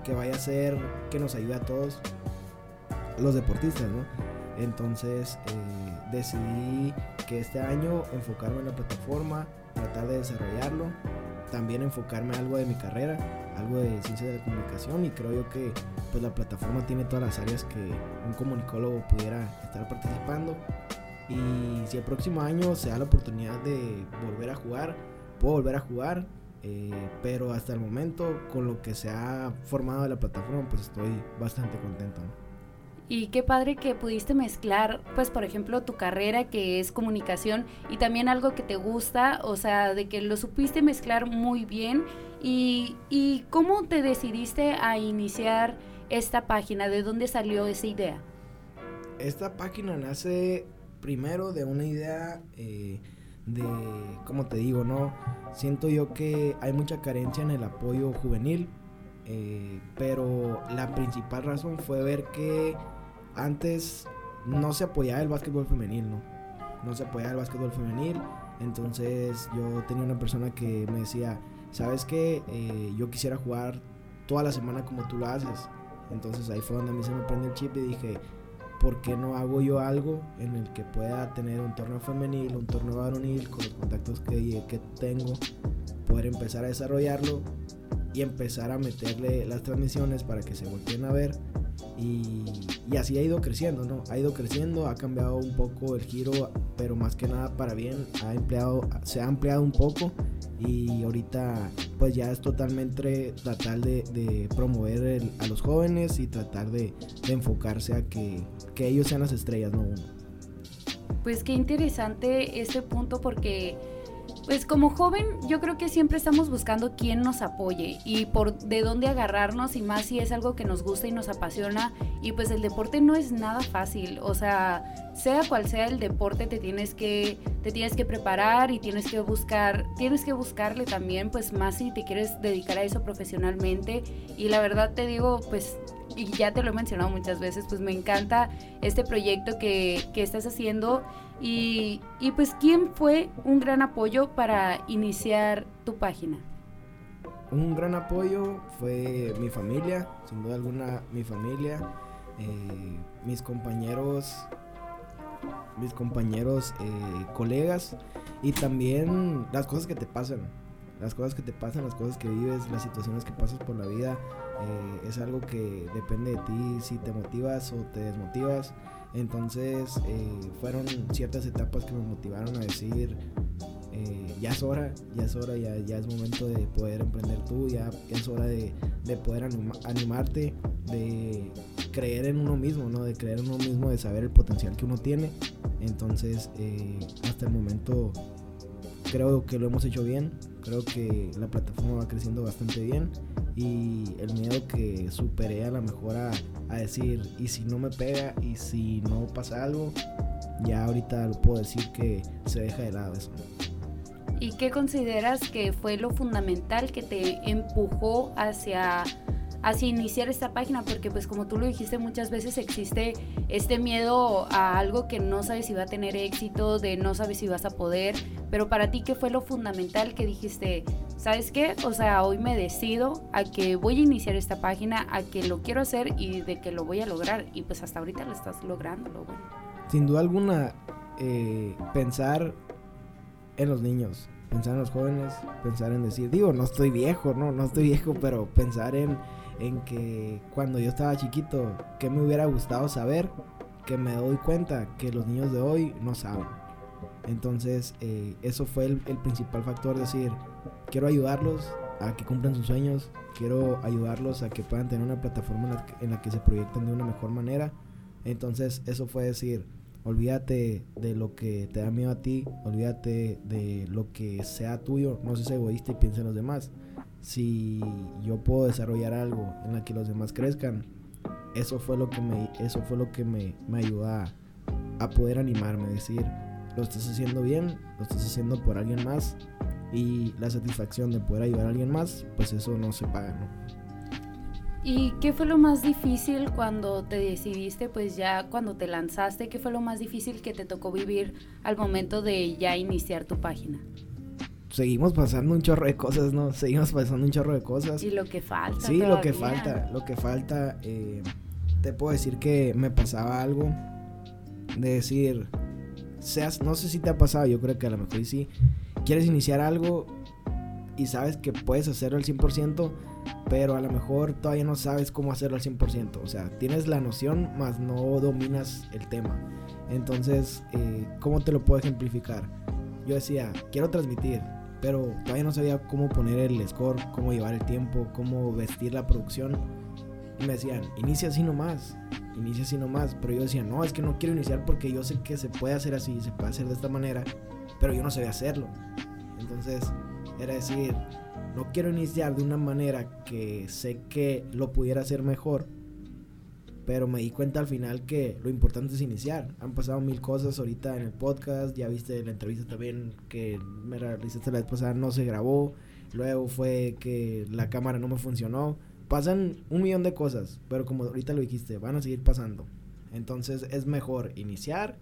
que 0.03 0.13
vaya 0.13 0.35
a 0.35 0.39
ser, 0.39 0.77
que 1.09 1.19
nos 1.19 1.35
ayude 1.35 1.55
a 1.55 1.61
todos 1.61 1.99
los 3.19 3.35
deportistas, 3.35 3.87
¿no? 3.89 4.05
Entonces 4.61 5.39
eh, 5.47 5.99
decidí 6.11 6.93
que 7.27 7.39
este 7.39 7.59
año 7.59 8.03
enfocarme 8.13 8.59
en 8.59 8.65
la 8.65 8.75
plataforma, 8.75 9.47
tratar 9.73 10.07
de 10.07 10.17
desarrollarlo, 10.19 10.85
también 11.51 11.83
enfocarme 11.83 12.33
en 12.33 12.39
algo 12.39 12.57
de 12.57 12.65
mi 12.65 12.75
carrera, 12.75 13.17
algo 13.57 13.77
de 13.77 14.01
ciencia 14.01 14.27
de 14.27 14.37
la 14.39 14.43
comunicación 14.43 15.05
y 15.05 15.09
creo 15.11 15.33
yo 15.33 15.49
que 15.49 15.71
pues 16.11 16.23
la 16.23 16.33
plataforma 16.33 16.85
tiene 16.85 17.03
todas 17.05 17.25
las 17.25 17.39
áreas 17.39 17.63
que 17.65 17.91
un 18.25 18.33
comunicólogo 18.33 19.03
pudiera 19.09 19.43
estar 19.63 19.87
participando 19.87 20.55
y 21.29 21.87
si 21.87 21.97
el 21.97 22.03
próximo 22.03 22.41
año 22.41 22.75
se 22.75 22.89
da 22.89 22.97
la 22.97 23.05
oportunidad 23.05 23.59
de 23.61 24.05
volver 24.25 24.49
a 24.49 24.55
jugar, 24.55 24.95
puedo 25.39 25.55
volver 25.55 25.75
a 25.75 25.79
jugar, 25.79 26.25
eh, 26.63 27.09
pero 27.21 27.51
hasta 27.53 27.73
el 27.73 27.79
momento 27.79 28.41
con 28.51 28.65
lo 28.65 28.81
que 28.81 28.95
se 28.95 29.09
ha 29.09 29.53
formado 29.65 30.03
de 30.03 30.09
la 30.09 30.19
plataforma 30.19 30.67
pues 30.69 30.83
estoy 30.83 31.09
bastante 31.39 31.79
contento. 31.79 32.21
Y 33.13 33.27
qué 33.27 33.43
padre 33.43 33.75
que 33.75 33.93
pudiste 33.93 34.33
mezclar, 34.33 35.01
pues 35.15 35.29
por 35.29 35.43
ejemplo, 35.43 35.83
tu 35.83 35.97
carrera 35.97 36.45
que 36.45 36.79
es 36.79 36.93
comunicación 36.93 37.65
y 37.89 37.97
también 37.97 38.29
algo 38.29 38.55
que 38.55 38.63
te 38.63 38.77
gusta, 38.77 39.41
o 39.43 39.57
sea, 39.57 39.93
de 39.93 40.07
que 40.07 40.21
lo 40.21 40.37
supiste 40.37 40.81
mezclar 40.81 41.29
muy 41.29 41.65
bien. 41.65 42.05
¿Y, 42.41 42.95
y 43.09 43.43
cómo 43.49 43.83
te 43.83 44.01
decidiste 44.01 44.75
a 44.79 44.97
iniciar 44.97 45.77
esta 46.09 46.47
página? 46.47 46.87
¿De 46.87 47.03
dónde 47.03 47.27
salió 47.27 47.65
esa 47.67 47.87
idea? 47.87 48.21
Esta 49.19 49.57
página 49.57 49.97
nace 49.97 50.65
primero 51.01 51.51
de 51.51 51.65
una 51.65 51.83
idea 51.83 52.41
eh, 52.55 53.01
de, 53.45 53.65
como 54.23 54.45
te 54.45 54.55
digo, 54.55 54.85
¿no? 54.85 55.13
Siento 55.51 55.89
yo 55.89 56.13
que 56.13 56.55
hay 56.61 56.71
mucha 56.71 57.01
carencia 57.01 57.43
en 57.43 57.51
el 57.51 57.65
apoyo 57.65 58.13
juvenil, 58.13 58.69
eh, 59.25 59.81
pero 59.97 60.61
la 60.73 60.95
principal 60.95 61.43
razón 61.43 61.77
fue 61.77 62.01
ver 62.03 62.23
que 62.31 62.77
antes 63.35 64.07
no 64.45 64.73
se 64.73 64.85
apoyaba 64.85 65.21
el 65.21 65.27
básquetbol 65.27 65.65
femenil, 65.65 66.09
¿no? 66.09 66.21
No 66.83 66.95
se 66.95 67.03
apoyaba 67.03 67.31
el 67.31 67.37
básquetbol 67.37 67.71
femenil. 67.71 68.21
Entonces 68.59 69.49
yo 69.55 69.83
tenía 69.87 70.03
una 70.03 70.19
persona 70.19 70.51
que 70.51 70.85
me 70.91 70.99
decía, 70.99 71.39
¿sabes 71.71 72.05
qué? 72.05 72.43
Eh, 72.47 72.93
yo 72.97 73.09
quisiera 73.09 73.37
jugar 73.37 73.81
toda 74.27 74.43
la 74.43 74.51
semana 74.51 74.85
como 74.85 75.07
tú 75.07 75.17
lo 75.17 75.27
haces. 75.27 75.67
Entonces 76.11 76.49
ahí 76.49 76.59
fue 76.59 76.77
donde 76.77 76.91
a 76.91 76.95
mí 76.95 77.03
se 77.03 77.11
me 77.11 77.23
prende 77.23 77.47
el 77.47 77.53
chip 77.53 77.75
y 77.77 77.81
dije, 77.81 78.19
¿por 78.79 79.01
qué 79.01 79.15
no 79.15 79.37
hago 79.37 79.61
yo 79.61 79.79
algo 79.79 80.21
en 80.39 80.55
el 80.55 80.71
que 80.73 80.83
pueda 80.83 81.33
tener 81.33 81.59
un 81.59 81.73
torneo 81.75 81.99
femenil, 81.99 82.55
un 82.55 82.65
torneo 82.65 82.97
varonil, 82.97 83.49
con 83.49 83.59
los 83.59 83.73
contactos 83.75 84.19
que, 84.21 84.63
que 84.67 84.79
tengo, 84.99 85.33
poder 86.07 86.25
empezar 86.25 86.65
a 86.65 86.67
desarrollarlo 86.67 87.41
y 88.13 88.21
empezar 88.21 88.71
a 88.71 88.77
meterle 88.77 89.45
las 89.45 89.63
transmisiones 89.63 90.23
para 90.23 90.41
que 90.41 90.55
se 90.55 90.65
volteen 90.65 91.05
a 91.05 91.11
ver 91.11 91.31
y, 91.97 92.45
así 92.97 93.17
ha 93.17 93.21
ido 93.21 93.41
creciendo, 93.41 93.85
¿no? 93.85 94.03
Ha 94.09 94.17
ido 94.17 94.33
creciendo, 94.33 94.87
ha 94.87 94.95
cambiado 94.95 95.37
un 95.37 95.55
poco 95.55 95.95
el 95.95 96.01
giro, 96.01 96.51
pero 96.77 96.95
más 96.95 97.15
que 97.15 97.27
nada 97.27 97.55
para 97.55 97.73
bien, 97.73 98.07
ha 98.23 98.33
empleado, 98.33 98.81
se 99.03 99.21
ha 99.21 99.27
ampliado 99.27 99.61
un 99.61 99.71
poco 99.71 100.11
y 100.59 101.03
ahorita 101.03 101.71
pues 101.97 102.15
ya 102.15 102.31
es 102.31 102.41
totalmente 102.41 103.33
tratar 103.43 103.79
de, 103.79 104.47
promover 104.55 105.23
a 105.39 105.47
los 105.47 105.61
jóvenes 105.61 106.19
y 106.19 106.27
tratar 106.27 106.71
de, 106.71 106.93
enfocarse 107.29 107.93
a 107.93 108.03
que, 108.03 108.43
que, 108.75 108.87
ellos 108.87 109.07
sean 109.07 109.21
las 109.21 109.31
estrellas, 109.31 109.71
no 109.71 109.81
uno. 109.81 110.21
Pues 111.23 111.43
qué 111.43 111.53
interesante 111.53 112.61
este 112.61 112.81
punto 112.81 113.21
porque 113.21 113.77
pues 114.45 114.65
como 114.65 114.89
joven 114.89 115.25
yo 115.47 115.59
creo 115.59 115.77
que 115.77 115.89
siempre 115.89 116.17
estamos 116.17 116.49
buscando 116.49 116.95
quién 116.95 117.21
nos 117.21 117.41
apoye 117.41 117.99
y 118.05 118.25
por 118.25 118.57
de 118.57 118.81
dónde 118.81 119.07
agarrarnos 119.07 119.75
y 119.75 119.81
más 119.81 120.05
si 120.05 120.19
es 120.19 120.31
algo 120.31 120.55
que 120.55 120.65
nos 120.65 120.83
gusta 120.83 121.07
y 121.07 121.11
nos 121.11 121.29
apasiona 121.29 121.93
y 122.21 122.31
pues 122.31 122.51
el 122.51 122.61
deporte 122.61 123.01
no 123.01 123.15
es 123.15 123.31
nada 123.31 123.61
fácil, 123.61 124.19
o 124.21 124.33
sea, 124.33 125.11
sea 125.13 125.41
cual 125.47 125.67
sea 125.67 125.87
el 125.87 125.99
deporte 125.99 126.47
te 126.47 126.57
tienes 126.57 126.93
que 126.93 127.37
te 127.63 127.71
tienes 127.71 127.95
que 127.95 128.05
preparar 128.05 128.71
y 128.71 128.79
tienes 128.79 129.09
que 129.09 129.19
buscar 129.19 129.85
tienes 129.97 130.23
que 130.25 130.33
buscarle 130.33 130.85
también 130.85 131.29
pues 131.29 131.53
más 131.53 131.75
si 131.75 131.93
te 131.93 132.03
quieres 132.03 132.41
dedicar 132.41 132.77
a 132.77 132.83
eso 132.83 133.03
profesionalmente. 133.03 134.03
Y 134.37 134.49
la 134.49 134.61
verdad 134.61 134.93
te 134.93 135.05
digo 135.05 135.39
pues 135.49 135.77
y 136.15 136.25
ya 136.25 136.53
te 136.53 136.63
lo 136.63 136.71
he 136.71 136.73
mencionado 136.73 137.09
muchas 137.09 137.39
veces, 137.39 137.65
pues 137.67 137.81
me 137.81 137.91
encanta 137.91 138.49
este 138.81 139.03
proyecto 139.03 139.57
que, 139.59 140.01
que 140.13 140.23
estás 140.23 140.45
haciendo 140.45 141.03
y, 141.39 142.01
y, 142.19 142.31
pues 142.31 142.55
¿quién 142.59 142.91
fue 142.93 143.29
un 143.43 143.59
gran 143.59 143.81
apoyo 143.81 144.29
para 144.29 144.81
iniciar 144.87 145.65
tu 145.85 145.95
página? 145.95 146.37
Un 147.49 147.75
gran 147.75 147.95
apoyo 147.95 148.61
fue 148.79 149.33
mi 149.39 149.49
familia, 149.49 150.07
sin 150.29 150.43
duda 150.43 150.55
alguna 150.55 151.01
mi 151.11 151.23
familia, 151.23 151.81
eh, 152.37 152.97
mis 153.25 153.41
compañeros, 153.41 154.35
mis 155.77 155.93
compañeros, 155.93 156.73
eh, 156.79 157.25
colegas 157.33 157.97
y 158.43 158.51
también 158.51 159.47
las 159.51 159.65
cosas 159.65 159.87
que 159.87 159.95
te 159.95 160.05
pasan, 160.05 160.41
las 160.99 161.15
cosas 161.15 161.33
que 161.33 161.41
te 161.41 161.53
pasan, 161.53 161.83
las 161.83 161.95
cosas 161.95 162.17
que 162.17 162.29
vives, 162.29 162.69
las 162.71 162.83
situaciones 162.83 163.25
que 163.25 163.31
pasas 163.31 163.57
por 163.59 163.75
la 163.75 163.87
vida 163.87 164.17
eh, 164.61 165.07
es 165.07 165.17
algo 165.17 165.41
que 165.41 165.87
depende 165.93 166.31
de 166.31 166.37
ti 166.37 166.81
si 166.81 166.97
te 166.97 167.11
motivas 167.11 167.71
o 167.73 167.77
te 167.93 167.99
desmotivas. 168.01 168.73
Entonces 169.13 169.99
eh, 170.07 170.39
fueron 170.59 170.85
ciertas 171.11 171.45
etapas 171.45 171.85
que 171.85 171.93
me 171.93 172.01
motivaron 172.01 172.55
a 172.55 172.59
decir, 172.59 173.17
eh, 173.91 174.35
ya 174.39 174.51
es 174.51 174.63
hora, 174.63 174.93
ya 175.15 175.23
es 175.23 175.35
hora, 175.35 175.57
ya, 175.57 175.75
ya, 175.77 175.97
es 175.97 176.07
momento 176.07 176.47
de 176.47 176.67
poder 176.67 177.01
emprender 177.01 177.43
tú, 177.45 177.67
ya, 177.67 177.89
es 178.09 178.27
hora 178.27 178.45
de, 178.45 178.73
poder 179.25 179.49
animarte, 179.83 180.53
de 180.87 181.51
creer 181.91 182.25
en 182.25 182.37
uno 182.37 182.55
mismo, 182.55 182.89
¿no? 182.89 183.03
De 183.03 183.15
creer 183.15 183.39
en 183.39 183.47
uno 183.47 183.57
mismo, 183.57 183.89
de 183.89 183.97
saber 183.97 184.23
el 184.23 184.31
potencial 184.31 184.77
que 184.77 184.85
uno 184.85 184.97
tiene. 184.97 185.29
Entonces, 185.81 186.49
hasta 187.23 187.47
el 187.47 187.51
momento 187.51 188.13
creo 189.11 189.45
que 189.45 189.59
lo 189.59 189.67
hemos 189.67 189.83
hecho 189.83 190.03
bien, 190.03 190.31
creo 190.61 190.85
que 190.85 191.31
la 191.37 191.47
plataforma 191.47 191.95
va 191.95 192.07
creciendo 192.07 192.43
bastante 192.43 192.79
bien 192.81 193.09
y 193.55 194.15
el 194.19 194.33
miedo 194.33 194.67
que 194.67 195.09
superé 195.11 195.65
a 195.65 195.71
la 195.71 195.81
mejor 195.81 196.15
a, 196.15 196.31
decir, 196.75 197.21
y 197.37 197.47
si 197.47 197.63
no 197.63 197.77
me 197.77 197.89
pega, 197.89 198.33
y 198.41 198.55
si 198.55 199.01
no 199.01 199.27
pasa 199.27 199.63
algo, 199.63 199.91
ya 200.63 200.85
ahorita 200.85 201.27
lo 201.27 201.41
puedo 201.41 201.59
decir 201.59 201.91
que 201.91 202.21
se 202.45 202.61
deja 202.61 202.83
de 202.83 202.91
lado 202.91 203.13
eso. 203.13 203.31
¿Y 204.39 204.53
qué 204.53 204.71
consideras 204.71 205.49
que 205.49 205.71
fue 205.71 205.97
lo 205.97 206.09
fundamental 206.09 206.91
que 206.91 207.03
te 207.03 207.39
empujó 207.49 208.33
hacia 208.35 209.03
hacia 209.63 209.87
iniciar 209.87 210.29
esta 210.29 210.53
página, 210.53 210.81
porque 210.83 211.11
pues 211.11 211.27
como 211.27 211.47
tú 211.47 211.57
lo 211.57 211.65
dijiste 211.65 211.97
muchas 211.97 212.29
veces 212.29 212.57
existe 212.57 213.13
este 213.47 213.79
miedo 213.79 214.47
a 214.51 214.77
algo 214.77 215.07
que 215.07 215.19
no 215.19 215.43
sabes 215.43 215.67
si 215.67 215.73
va 215.73 215.83
a 215.83 215.85
tener 215.85 216.15
éxito, 216.15 216.79
de 216.79 216.97
no 216.97 217.13
sabes 217.13 217.37
si 217.37 217.47
vas 217.47 217.65
a 217.65 217.71
poder, 217.71 218.15
pero 218.49 218.69
para 218.69 218.91
ti 218.91 219.03
qué 219.03 219.15
fue 219.15 219.29
lo 219.29 219.41
fundamental 219.41 220.13
que 220.13 220.25
dijiste, 220.25 220.83
¿sabes 221.17 221.51
qué? 221.51 221.75
O 221.85 221.93
sea, 221.93 222.23
hoy 222.23 222.37
me 222.37 222.57
decido 222.57 223.23
a 223.33 223.43
que 223.43 223.75
voy 223.75 223.97
a 223.97 224.03
iniciar 224.03 224.35
esta 224.35 224.61
página, 224.61 225.07
a 225.11 225.21
que 225.21 225.43
lo 225.43 225.61
quiero 225.61 225.81
hacer 225.81 226.15
y 226.17 226.41
de 226.41 226.59
que 226.59 226.71
lo 226.71 226.85
voy 226.85 227.01
a 227.01 227.05
lograr 227.05 227.45
y 227.53 227.63
pues 227.63 227.83
hasta 227.83 227.99
ahorita 227.99 228.25
lo 228.25 228.33
estás 228.33 228.63
logrando, 228.63 229.09
lo 229.09 229.25
bueno. 229.25 229.41
Sin 229.89 230.07
duda 230.07 230.21
alguna, 230.21 230.73
eh, 231.19 231.75
pensar 231.93 232.53
en 233.57 233.69
los 233.69 233.81
niños, 233.81 234.27
pensar 234.49 234.73
en 234.73 234.79
los 234.79 234.89
jóvenes, 234.89 235.33
pensar 235.63 235.91
en 235.91 236.03
decir, 236.03 236.29
digo, 236.29 236.53
no 236.53 236.63
estoy 236.63 236.89
viejo, 236.89 237.33
no, 237.33 237.51
no 237.51 237.65
estoy 237.65 237.83
viejo, 237.83 238.13
pero 238.13 238.45
pensar 238.47 238.95
en 238.95 239.17
en 239.61 239.79
que 239.81 240.41
cuando 240.53 240.79
yo 240.79 240.89
estaba 240.89 241.15
chiquito, 241.15 241.77
que 241.99 242.09
me 242.09 242.21
hubiera 242.21 242.45
gustado 242.45 242.89
saber, 242.89 243.29
que 243.85 243.95
me 243.95 244.15
doy 244.15 244.37
cuenta 244.37 244.87
que 244.97 245.11
los 245.11 245.27
niños 245.27 245.51
de 245.51 245.61
hoy 245.61 245.93
no 246.01 246.15
saben. 246.15 246.47
Entonces, 247.27 247.93
eh, 248.01 248.35
eso 248.41 248.65
fue 248.65 248.85
el, 248.85 248.97
principal 248.97 249.63
factor, 249.63 249.97
decir, 249.97 250.31
quiero 250.89 251.07
ayudarlos 251.07 251.71
a 251.99 252.15
que 252.15 252.25
cumplan 252.25 252.55
sus 252.55 252.65
sueños, 252.65 253.11
quiero 253.37 253.79
ayudarlos 253.83 254.41
a 254.41 254.49
que 254.49 254.63
puedan 254.63 254.89
tener 254.89 255.05
una 255.05 255.21
plataforma 255.21 255.85
en 256.01 256.09
la, 256.09 256.21
que, 256.21 256.31
se 256.31 256.39
proyecten 256.39 256.87
de 256.87 256.93
una 256.93 257.05
mejor 257.05 257.29
manera. 257.29 257.71
Entonces, 258.25 258.81
eso 258.87 259.05
fue 259.05 259.25
decir, 259.25 259.67
olvídate 260.03 260.83
de 260.95 261.15
lo 261.15 261.35
que 261.35 261.69
te 261.71 261.81
da 261.81 261.91
miedo 261.91 262.09
a 262.09 262.21
ti, 262.23 262.45
olvídate 262.65 263.39
de 263.43 263.85
lo 263.87 264.11
que 264.11 264.43
sea 264.43 264.81
tuyo, 264.81 265.19
no 265.23 265.35
seas 265.35 265.51
egoísta 265.51 265.91
y 265.91 265.95
piensa 265.95 266.21
en 266.21 266.27
los 266.27 266.35
demás 266.35 266.71
si 267.21 267.79
yo 268.23 268.37
puedo 268.37 268.65
desarrollar 268.65 269.13
algo 269.13 269.53
en 269.65 269.73
la 269.73 269.85
que 269.85 269.93
los 269.93 270.07
demás 270.07 270.33
crezcan, 270.33 270.85
eso 271.55 271.79
fue 271.79 271.97
lo 271.97 272.09
que 272.09 272.21
me, 272.21 272.49
eso 272.59 272.81
fue 272.81 272.97
lo 272.97 273.11
que 273.11 273.23
me, 273.23 273.55
me 273.67 273.79
ayudó 273.79 274.07
a, 274.07 274.25
poder 275.15 275.39
animarme, 275.39 275.87
decir, 275.87 276.23
lo 276.77 276.83
estás 276.83 277.09
haciendo 277.09 277.41
bien, 277.41 277.79
lo 277.97 278.03
estás 278.03 278.23
haciendo 278.23 278.61
por 278.61 278.77
alguien 278.77 279.03
más 279.03 279.35
y 279.91 280.33
la 280.39 280.47
satisfacción 280.49 281.11
de 281.11 281.19
poder 281.19 281.43
ayudar 281.43 281.65
a 281.65 281.69
alguien 281.69 281.91
más, 281.91 282.25
pues 282.37 282.53
eso 282.53 282.77
no 282.77 282.91
se 282.91 283.07
paga, 283.07 283.33
¿no? 283.33 283.81
¿Y 284.83 285.11
qué 285.19 285.33
fue 285.33 285.47
lo 285.47 285.57
más 285.57 285.81
difícil 285.81 286.51
cuando 286.51 287.03
te 287.03 287.17
decidiste, 287.17 287.89
pues 287.89 288.15
ya 288.15 288.47
cuando 288.49 288.75
te 288.75 288.87
lanzaste, 288.87 289.49
qué 289.49 289.59
fue 289.59 289.71
lo 289.71 289.81
más 289.81 289.99
difícil 289.99 290.41
que 290.41 290.53
te 290.53 290.65
tocó 290.65 290.91
vivir 290.91 291.33
al 291.63 291.77
momento 291.77 292.21
de 292.21 292.55
ya 292.57 292.77
iniciar 292.77 293.25
tu 293.25 293.39
página? 293.39 293.79
Seguimos 294.71 295.13
pasando 295.13 295.53
un 295.53 295.61
chorro 295.61 295.85
de 295.85 295.97
cosas, 295.97 296.31
¿no? 296.31 296.53
Seguimos 296.53 296.93
pasando 296.93 297.25
un 297.25 297.31
chorro 297.31 297.53
de 297.53 297.61
cosas. 297.61 298.01
Y 298.03 298.09
lo 298.09 298.23
que 298.23 298.41
falta. 298.41 298.87
Sí, 298.87 298.97
lo 298.97 299.19
que 299.19 299.33
falta, 299.33 299.89
lo 299.91 300.05
que 300.05 300.15
falta. 300.15 300.79
Eh, 300.83 301.21
te 301.81 301.93
puedo 301.93 302.13
decir 302.13 302.37
que 302.37 302.73
me 302.75 302.89
pasaba 302.89 303.41
algo 303.41 303.69
de 304.77 304.93
decir, 304.93 305.49
seas, 306.19 306.61
no 306.61 306.75
sé 306.75 306.87
si 306.87 306.99
te 306.99 307.09
ha 307.09 307.17
pasado, 307.17 307.45
yo 307.47 307.59
creo 307.59 307.77
que 307.77 307.87
a 307.87 307.89
lo 307.89 307.97
mejor 307.97 308.23
sí, 308.23 308.47
quieres 309.05 309.25
iniciar 309.25 309.59
algo 309.59 310.05
y 310.95 311.07
sabes 311.07 311.37
que 311.37 311.51
puedes 311.51 311.87
hacerlo 311.87 312.17
al 312.17 312.23
100%, 312.23 312.91
pero 313.49 313.75
a 313.75 313.81
lo 313.81 313.89
mejor 313.89 314.33
todavía 314.33 314.63
no 314.63 314.75
sabes 314.75 315.11
cómo 315.11 315.31
hacerlo 315.31 315.57
al 315.57 315.63
100%. 315.63 316.21
O 316.23 316.27
sea, 316.27 316.49
tienes 316.59 316.87
la 316.87 317.01
noción, 317.01 317.49
más 317.57 317.79
no 317.79 318.19
dominas 318.19 318.87
el 318.93 319.07
tema. 319.09 319.37
Entonces, 319.89 320.63
eh, 320.71 321.05
¿cómo 321.19 321.41
te 321.41 321.51
lo 321.51 321.65
puedo 321.65 321.79
ejemplificar? 321.79 322.43
Yo 323.05 323.15
decía, 323.15 323.51
quiero 323.71 323.89
transmitir, 323.89 324.41
pero 324.81 325.13
todavía 325.23 325.43
no 325.43 325.51
sabía 325.51 325.79
cómo 325.87 326.09
poner 326.09 326.51
el 326.51 326.67
score, 326.67 326.97
cómo 327.13 327.31
llevar 327.31 327.53
el 327.53 327.63
tiempo, 327.65 328.07
cómo 328.13 328.51
vestir 328.51 328.93
la 328.93 329.05
producción. 329.05 329.57
Y 330.39 330.45
me 330.45 330.53
decían, 330.53 330.81
inicia 330.97 331.29
así 331.29 331.43
nomás, 331.43 331.97
inicia 332.35 332.63
así 332.63 332.77
nomás. 332.77 333.15
Pero 333.21 333.33
yo 333.33 333.41
decía, 333.43 333.63
no, 333.63 333.83
es 333.83 333.93
que 333.93 334.01
no 334.01 334.17
quiero 334.17 334.33
iniciar 334.33 334.65
porque 334.65 334.91
yo 334.91 335.03
sé 335.03 335.19
que 335.21 335.37
se 335.37 335.49
puede 335.49 335.75
hacer 335.75 335.93
así, 335.93 336.19
se 336.19 336.31
puede 336.31 336.49
hacer 336.49 336.65
de 336.65 336.73
esta 336.73 336.89
manera, 336.89 337.23
pero 337.79 337.93
yo 337.93 338.01
no 338.01 338.09
sabía 338.09 338.31
hacerlo. 338.31 338.67
Entonces, 339.39 339.93
era 340.39 340.55
decir, 340.55 340.95
no 341.55 341.71
quiero 341.71 341.89
iniciar 341.89 342.35
de 342.35 342.43
una 342.43 342.57
manera 342.57 343.23
que 343.23 343.67
sé 343.69 344.01
que 344.09 344.45
lo 344.51 344.71
pudiera 344.71 345.01
hacer 345.01 345.21
mejor, 345.21 345.67
pero 346.91 347.07
me 347.07 347.21
di 347.21 347.31
cuenta 347.31 347.61
al 347.61 347.67
final 347.67 348.05
que 348.05 348.37
lo 348.43 348.49
importante 348.49 348.95
es 348.95 348.99
iniciar. 348.99 349.55
Han 349.61 349.71
pasado 349.71 350.01
mil 350.01 350.19
cosas 350.19 350.59
ahorita 350.59 350.97
en 350.97 351.03
el 351.03 351.13
podcast, 351.13 351.73
ya 351.73 351.87
viste 351.87 352.21
la 352.21 352.31
entrevista 352.31 352.65
también 352.65 353.13
que 353.29 353.57
me 353.85 353.97
realizaste 353.97 354.51
la 354.51 354.59
vez 354.59 354.67
pasada, 354.69 354.93
no 354.93 355.09
se 355.13 355.23
grabó, 355.23 355.71
luego 356.11 356.49
fue 356.49 356.97
que 356.99 357.47
la 357.49 357.69
cámara 357.69 357.97
no 357.97 358.09
me 358.09 358.17
funcionó. 358.17 358.77
Pasan 359.07 359.63
un 359.69 359.83
millón 359.83 360.03
de 360.03 360.13
cosas, 360.13 360.59
pero 360.67 360.83
como 360.83 361.05
ahorita 361.05 361.31
lo 361.31 361.39
dijiste, 361.39 361.77
van 361.77 361.95
a 361.95 362.01
seguir 362.01 362.23
pasando. 362.23 362.65
Entonces 363.13 363.65
es 363.71 363.85
mejor 363.85 364.33
iniciar 364.35 364.97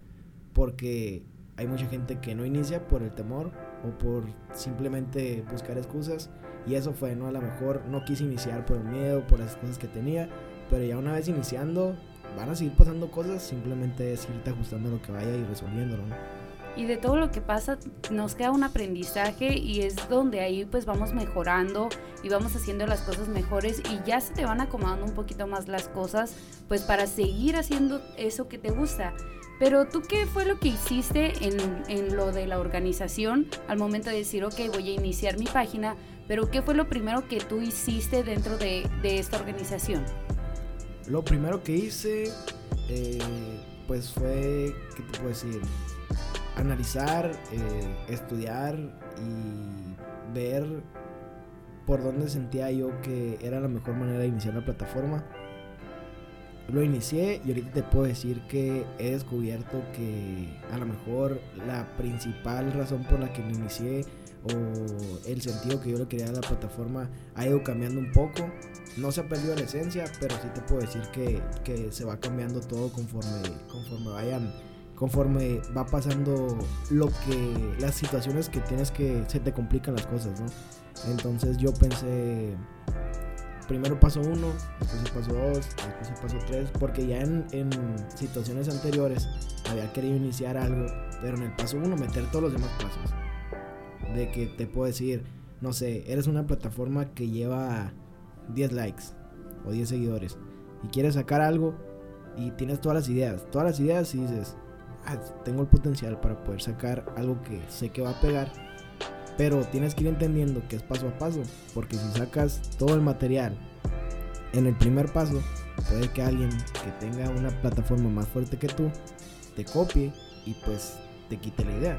porque 0.52 1.24
hay 1.56 1.66
mucha 1.66 1.88
gente 1.88 2.20
que 2.20 2.36
no 2.36 2.46
inicia 2.46 2.86
por 2.86 3.02
el 3.02 3.10
temor 3.10 3.50
o 3.84 3.98
por 3.98 4.22
simplemente 4.54 5.44
buscar 5.50 5.76
excusas. 5.76 6.30
Y 6.68 6.74
eso 6.74 6.92
fue, 6.92 7.16
¿no? 7.16 7.26
A 7.26 7.32
lo 7.32 7.40
mejor 7.40 7.82
no 7.88 8.04
quise 8.04 8.22
iniciar 8.22 8.64
por 8.64 8.76
el 8.76 8.84
miedo, 8.84 9.26
por 9.26 9.40
las 9.40 9.56
cosas 9.56 9.76
que 9.76 9.88
tenía. 9.88 10.28
Pero 10.70 10.84
ya 10.84 10.96
una 10.96 11.12
vez 11.12 11.28
iniciando, 11.28 11.96
van 12.36 12.50
a 12.50 12.54
seguir 12.54 12.74
pasando 12.74 13.10
cosas. 13.10 13.42
Simplemente 13.42 14.12
es 14.12 14.28
irte 14.28 14.50
ajustando 14.50 14.90
lo 14.90 15.02
que 15.02 15.12
vaya 15.12 15.34
y 15.34 15.44
resolviéndolo, 15.44 16.06
¿no? 16.06 16.14
Y 16.76 16.86
de 16.86 16.96
todo 16.96 17.16
lo 17.16 17.32
que 17.32 17.40
pasa 17.40 17.78
nos 18.10 18.36
queda 18.36 18.52
un 18.52 18.62
aprendizaje 18.62 19.58
y 19.58 19.80
es 19.80 20.08
donde 20.08 20.40
ahí 20.40 20.64
pues 20.64 20.86
vamos 20.86 21.12
mejorando 21.12 21.88
y 22.22 22.28
vamos 22.28 22.54
haciendo 22.54 22.86
las 22.86 23.00
cosas 23.00 23.26
mejores 23.28 23.82
y 23.90 24.06
ya 24.06 24.20
se 24.20 24.34
te 24.34 24.44
van 24.44 24.60
acomodando 24.60 25.04
un 25.04 25.12
poquito 25.12 25.48
más 25.48 25.66
las 25.66 25.88
cosas 25.88 26.34
pues 26.68 26.82
para 26.82 27.08
seguir 27.08 27.56
haciendo 27.56 28.00
eso 28.16 28.48
que 28.48 28.56
te 28.56 28.70
gusta. 28.70 29.12
Pero 29.60 29.86
tú, 29.86 30.00
¿qué 30.00 30.24
fue 30.24 30.46
lo 30.46 30.58
que 30.58 30.68
hiciste 30.68 31.34
en, 31.42 32.16
lo 32.16 32.32
de 32.32 32.46
la 32.46 32.58
organización 32.58 33.46
al 33.68 33.76
momento 33.76 34.08
de 34.08 34.16
decir, 34.16 34.42
ok, 34.42 34.54
voy 34.72 34.88
a 34.88 34.92
iniciar 34.94 35.38
mi 35.38 35.44
página? 35.44 35.96
Pero 36.26 36.50
¿qué 36.50 36.62
fue 36.62 36.74
lo 36.74 36.88
primero 36.88 37.28
que 37.28 37.40
tú 37.40 37.60
hiciste 37.60 38.22
dentro 38.22 38.56
de, 38.56 38.88
esta 39.02 39.36
organización? 39.36 40.02
Lo 41.10 41.24
primero 41.24 41.62
que 41.64 41.72
hice, 41.72 42.30
eh, 42.88 43.18
pues 43.88 44.12
fue, 44.12 44.72
¿qué 44.94 45.02
te 45.02 45.18
puedo 45.18 45.28
decir? 45.30 45.60
Analizar, 46.56 47.32
eh, 47.52 47.96
estudiar 48.08 48.78
y 49.18 50.32
ver 50.32 50.64
por 51.84 52.02
dónde 52.02 52.28
sentía 52.28 52.70
yo 52.70 53.00
que 53.02 53.38
era 53.42 53.58
la 53.58 53.66
mejor 53.66 53.96
manera 53.96 54.20
de 54.20 54.28
iniciar 54.28 54.54
la 54.54 54.64
plataforma 54.64 55.24
lo 56.72 56.82
inicié 56.82 57.40
y 57.44 57.48
ahorita 57.48 57.72
te 57.72 57.82
puedo 57.82 58.06
decir 58.06 58.40
que 58.48 58.84
he 58.98 59.10
descubierto 59.12 59.82
que 59.92 60.48
a 60.72 60.78
lo 60.78 60.86
mejor 60.86 61.40
la 61.66 61.86
principal 61.96 62.72
razón 62.72 63.04
por 63.04 63.20
la 63.20 63.32
que 63.32 63.42
lo 63.42 63.50
inicié 63.50 64.04
o 64.44 65.26
el 65.26 65.40
sentido 65.42 65.80
que 65.80 65.90
yo 65.90 65.98
le 65.98 66.06
quería 66.06 66.28
a 66.28 66.32
la 66.32 66.40
plataforma 66.40 67.08
ha 67.34 67.46
ido 67.46 67.62
cambiando 67.62 68.00
un 68.00 68.12
poco. 68.12 68.50
No 68.96 69.12
se 69.12 69.20
ha 69.20 69.28
perdido 69.28 69.54
la 69.54 69.62
esencia, 69.62 70.04
pero 70.18 70.34
sí 70.36 70.48
te 70.54 70.60
puedo 70.62 70.80
decir 70.80 71.02
que, 71.12 71.42
que 71.64 71.92
se 71.92 72.04
va 72.04 72.18
cambiando 72.18 72.60
todo 72.60 72.92
conforme, 72.92 73.42
conforme 73.70 74.10
vayan, 74.10 74.52
conforme 74.96 75.62
va 75.76 75.86
pasando 75.86 76.58
lo 76.90 77.06
que, 77.06 77.76
las 77.78 77.94
situaciones 77.94 78.48
que 78.48 78.60
tienes 78.60 78.90
que, 78.90 79.24
se 79.28 79.40
te 79.40 79.52
complican 79.52 79.94
las 79.94 80.06
cosas, 80.06 80.40
¿no? 80.40 80.46
Entonces 81.10 81.56
yo 81.56 81.72
pensé, 81.72 82.54
primero 83.66 83.98
paso 83.98 84.20
uno, 84.20 84.48
después 84.80 85.26
paso 85.26 85.32
dos, 85.32 85.68
después 85.98 86.20
paso 86.20 86.38
tres, 86.46 86.70
porque 86.78 87.06
ya 87.06 87.20
en, 87.20 87.46
situaciones 88.14 88.68
anteriores 88.68 89.28
había 89.70 89.90
querido 89.92 90.16
iniciar 90.16 90.56
algo, 90.56 90.86
pero 91.22 91.36
en 91.36 91.44
el 91.44 91.56
paso 91.56 91.78
uno 91.78 91.96
meter 91.96 92.26
todos 92.30 92.44
los 92.44 92.52
demás 92.52 92.70
pasos. 92.82 93.14
De 94.14 94.30
que 94.32 94.48
te 94.48 94.66
puedo 94.66 94.86
decir, 94.86 95.22
no 95.60 95.72
sé, 95.72 96.12
eres 96.12 96.26
una 96.26 96.46
plataforma 96.46 97.14
que 97.14 97.28
lleva 97.28 97.92
10 98.50 98.72
likes 98.72 99.04
o 99.64 99.72
10 99.72 99.88
seguidores 99.88 100.38
y 100.82 100.88
quieres 100.88 101.14
sacar 101.14 101.40
algo 101.40 101.74
y 102.36 102.50
tienes 102.52 102.80
todas 102.80 102.96
las 102.96 103.08
ideas, 103.08 103.46
todas 103.50 103.66
las 103.68 103.80
ideas 103.80 104.14
y 104.14 104.20
dices, 104.20 104.56
ah, 105.06 105.16
tengo 105.44 105.62
el 105.62 105.68
potencial 105.68 106.20
para 106.20 106.42
poder 106.44 106.62
sacar 106.62 107.12
algo 107.16 107.42
que 107.42 107.60
sé 107.68 107.90
que 107.90 108.02
va 108.02 108.10
a 108.10 108.20
pegar 108.20 108.50
pero 109.40 109.64
tienes 109.64 109.94
que 109.94 110.02
ir 110.02 110.08
entendiendo 110.08 110.62
que 110.68 110.76
es 110.76 110.82
paso 110.82 111.08
a 111.08 111.18
paso, 111.18 111.40
porque 111.72 111.96
si 111.96 112.06
sacas 112.10 112.60
todo 112.78 112.94
el 112.94 113.00
material 113.00 113.56
en 114.52 114.66
el 114.66 114.76
primer 114.76 115.10
paso, 115.10 115.40
puede 115.88 116.08
que 116.08 116.22
alguien 116.22 116.50
que 116.50 116.90
tenga 117.00 117.30
una 117.30 117.48
plataforma 117.62 118.10
más 118.10 118.28
fuerte 118.28 118.58
que 118.58 118.66
tú 118.66 118.90
te 119.56 119.64
copie 119.64 120.12
y 120.44 120.52
pues 120.66 120.98
te 121.30 121.38
quite 121.38 121.64
la 121.64 121.72
idea. 121.72 121.98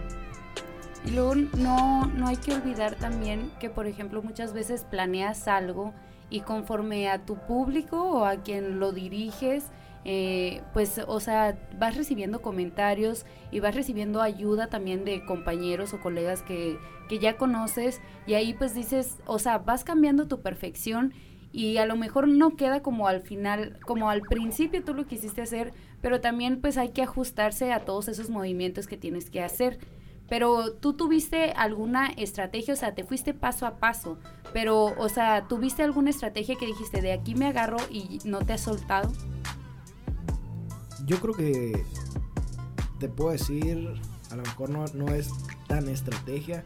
Y 1.03 1.11
luego 1.11 1.33
no, 1.33 2.05
no 2.05 2.27
hay 2.27 2.37
que 2.37 2.53
olvidar 2.53 2.93
también 2.93 3.51
que, 3.59 3.71
por 3.71 3.87
ejemplo, 3.87 4.21
muchas 4.21 4.53
veces 4.53 4.85
planeas 4.87 5.47
algo 5.47 5.95
y 6.31 6.39
conforme 6.39 7.09
a 7.09 7.23
tu 7.25 7.35
público 7.35 8.01
o 8.01 8.25
a 8.25 8.37
quien 8.37 8.79
lo 8.79 8.91
diriges, 8.93 9.65
eh, 10.03 10.63
pues, 10.73 10.99
o 11.05 11.19
sea, 11.19 11.59
vas 11.77 11.95
recibiendo 11.95 12.41
comentarios 12.41 13.25
y 13.51 13.59
vas 13.59 13.75
recibiendo 13.75 14.21
ayuda 14.21 14.67
también 14.67 15.05
de 15.05 15.23
compañeros 15.25 15.93
o 15.93 15.99
colegas 15.99 16.41
que, 16.41 16.79
que 17.07 17.19
ya 17.19 17.37
conoces 17.37 18.01
y 18.25 18.33
ahí 18.33 18.53
pues 18.53 18.73
dices, 18.73 19.19
o 19.25 19.37
sea, 19.37 19.59
vas 19.59 19.83
cambiando 19.83 20.27
tu 20.27 20.41
perfección 20.41 21.13
y 21.51 21.77
a 21.77 21.85
lo 21.85 21.97
mejor 21.97 22.27
no 22.27 22.55
queda 22.55 22.81
como 22.81 23.07
al 23.07 23.21
final, 23.21 23.77
como 23.85 24.09
al 24.09 24.21
principio 24.21 24.83
tú 24.83 24.93
lo 24.93 25.05
quisiste 25.05 25.41
hacer, 25.41 25.73
pero 26.01 26.21
también 26.21 26.61
pues 26.61 26.77
hay 26.77 26.89
que 26.89 27.03
ajustarse 27.03 27.73
a 27.73 27.83
todos 27.85 28.07
esos 28.07 28.29
movimientos 28.29 28.87
que 28.87 28.97
tienes 28.97 29.29
que 29.29 29.43
hacer. 29.43 29.77
Pero 30.31 30.73
tú 30.73 30.93
tuviste 30.93 31.51
alguna 31.51 32.07
estrategia, 32.07 32.73
o 32.73 32.77
sea, 32.77 32.95
te 32.95 33.03
fuiste 33.03 33.35
paso 33.35 33.67
a 33.67 33.75
paso, 33.75 34.17
pero, 34.51 34.95
o 34.97 35.09
sea, 35.09 35.47
tuviste 35.47 35.83
alguna 35.83 36.09
estrategia 36.09 36.55
que 36.55 36.65
dijiste, 36.65 37.01
de 37.01 37.13
aquí 37.13 37.35
me 37.35 37.45
agarro 37.45 37.77
y 37.91 38.19
no 38.25 38.39
te 38.39 38.53
has 38.53 38.61
soltado 38.61 39.11
yo 41.05 41.19
creo 41.19 41.33
que 41.33 41.83
te 42.99 43.09
puedo 43.09 43.31
decir, 43.31 43.89
a 44.29 44.35
lo 44.35 44.43
mejor 44.43 44.69
no, 44.69 44.85
no 44.93 45.13
es 45.13 45.29
tan 45.67 45.89
estrategia, 45.89 46.63